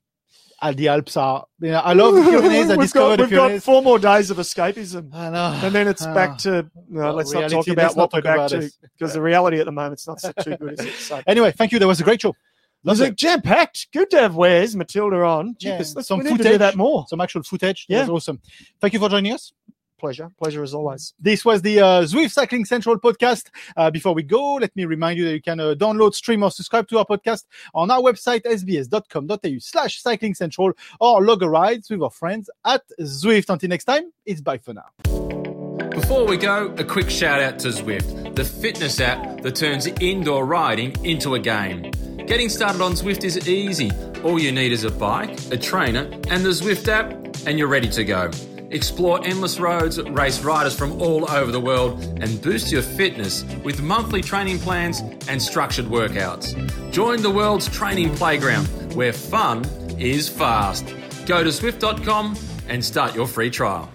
Uh, 0.63 0.73
the 0.73 0.89
Alps 0.89 1.17
are. 1.17 1.47
You 1.61 1.71
know, 1.71 1.79
I 1.79 1.95
love 1.95 2.15
the 2.15 2.23
Pyrenees. 2.31 2.71
I 2.71 2.77
we've 2.77 2.85
discovered 2.85 3.19
got, 3.19 3.31
we've 3.31 3.37
got 3.37 3.63
four 3.63 3.83
more 3.83 3.99
days 3.99 4.31
of 4.31 4.37
escapism. 4.37 5.15
I 5.15 5.31
know. 5.31 5.59
And 5.65 5.75
then 5.75 5.89
it's 5.89 6.05
back 6.05 6.37
to. 6.39 6.71
No, 6.89 7.01
well, 7.01 7.15
let's 7.15 7.33
reality, 7.33 7.55
not 7.55 7.65
talk 7.65 7.73
about 7.73 7.97
what 7.97 8.13
we're 8.13 8.21
back 8.21 8.49
to 8.51 8.71
because 8.99 9.15
the 9.15 9.23
reality 9.23 9.59
at 9.59 9.65
the 9.65 9.73
moment 9.73 10.01
is 10.01 10.07
not 10.07 10.21
so 10.21 10.33
too 10.33 10.57
good. 10.57 10.79
It? 10.79 10.93
So. 10.95 11.23
Anyway, 11.27 11.53
thank 11.53 11.73
you. 11.73 11.79
That 11.79 11.87
was 11.87 12.01
a 12.01 12.05
great 12.05 12.21
show. 12.21 12.35
Was 12.85 13.01
it 13.01 13.17
jam 13.17 13.43
packed? 13.43 13.89
Good 13.93 14.11
to 14.11 14.21
have 14.21 14.37
Wes 14.37 14.75
Matilda 14.75 15.23
on. 15.23 15.55
Jeepers, 15.59 15.95
yeah, 15.95 16.03
some 16.03 16.23
footage, 16.23 16.59
that 16.59 16.77
more. 16.77 17.05
Some 17.09 17.21
actual 17.21 17.43
footage. 17.43 17.85
Yeah, 17.89 18.01
was 18.01 18.09
awesome. 18.09 18.41
Thank 18.81 18.95
you 18.95 19.01
for 19.01 19.09
joining 19.09 19.33
us 19.33 19.53
pleasure. 20.01 20.31
Pleasure 20.39 20.63
as 20.63 20.75
always. 20.75 21.15
This 21.21 21.45
was 21.45 21.63
the 21.63 21.81
uh, 21.81 22.03
Zwift 22.03 22.33
Cycling 22.33 22.65
Central 22.65 22.99
podcast. 22.99 23.51
Uh, 23.77 23.91
before 23.91 24.15
we 24.15 24.23
go, 24.23 24.55
let 24.55 24.75
me 24.75 24.85
remind 24.85 25.19
you 25.19 25.27
that 25.27 25.35
you 25.35 25.43
can 25.43 25.61
uh, 25.61 25.75
download, 25.75 26.15
stream, 26.15 26.43
or 26.43 26.51
subscribe 26.51 26.89
to 26.89 26.99
our 26.99 27.05
podcast 27.07 27.45
on 27.75 27.91
our 27.91 28.01
website, 28.01 28.43
sbs.com.au 28.43 29.59
slash 29.61 30.03
cycling 30.03 30.35
central, 30.35 30.73
or 30.99 31.23
log 31.23 31.43
a 31.43 31.49
ride 31.49 31.83
with 31.89 32.03
our 32.03 32.11
friends 32.11 32.51
at 32.65 32.83
Zwift. 33.01 33.51
Until 33.51 33.69
next 33.69 33.85
time, 33.85 34.13
it's 34.25 34.41
bye 34.41 34.59
for 34.59 34.75
now. 34.75 34.91
Before 35.91 36.27
we 36.27 36.37
go, 36.37 36.75
a 36.79 36.85
quick 36.85 37.11
shout 37.11 37.41
out 37.41 37.59
to 37.61 37.69
Zwift, 37.69 38.35
the 38.35 38.45
fitness 38.45 39.01
app 39.01 39.43
that 39.43 39.55
turns 39.57 39.87
indoor 39.87 40.47
riding 40.47 40.97
into 41.05 41.35
a 41.35 41.39
game. 41.39 41.91
Getting 42.27 42.49
started 42.49 42.81
on 42.81 42.93
Zwift 42.93 43.25
is 43.25 43.49
easy. 43.49 43.91
All 44.23 44.39
you 44.39 44.53
need 44.53 44.73
is 44.73 44.85
a 44.85 44.91
bike, 44.91 45.37
a 45.51 45.57
trainer, 45.57 46.03
and 46.29 46.45
the 46.45 46.51
Zwift 46.51 46.87
app, 46.89 47.13
and 47.47 47.59
you're 47.59 47.69
ready 47.69 47.89
to 47.89 48.05
go. 48.05 48.31
Explore 48.71 49.21
endless 49.25 49.59
roads, 49.59 50.01
race 50.01 50.43
riders 50.45 50.77
from 50.77 51.01
all 51.03 51.29
over 51.31 51.51
the 51.51 51.61
world, 51.61 52.03
and 52.23 52.41
boost 52.41 52.71
your 52.71 52.83
fitness 52.83 53.45
with 53.65 53.83
monthly 53.83 54.23
training 54.23 54.59
plans 54.59 55.01
and 55.29 55.43
structured 55.43 55.87
workouts. 55.87 56.55
Join 56.93 57.21
the 57.21 57.31
world's 57.31 57.69
training 57.69 58.15
playground 58.15 58.67
where 58.95 59.13
fun 59.13 59.65
is 59.99 60.29
fast. 60.29 60.87
Go 61.27 61.43
to 61.43 61.51
zwift.com 61.51 62.37
and 62.69 62.85
start 62.85 63.15
your 63.15 63.27
free 63.27 63.51
trial. 63.51 63.91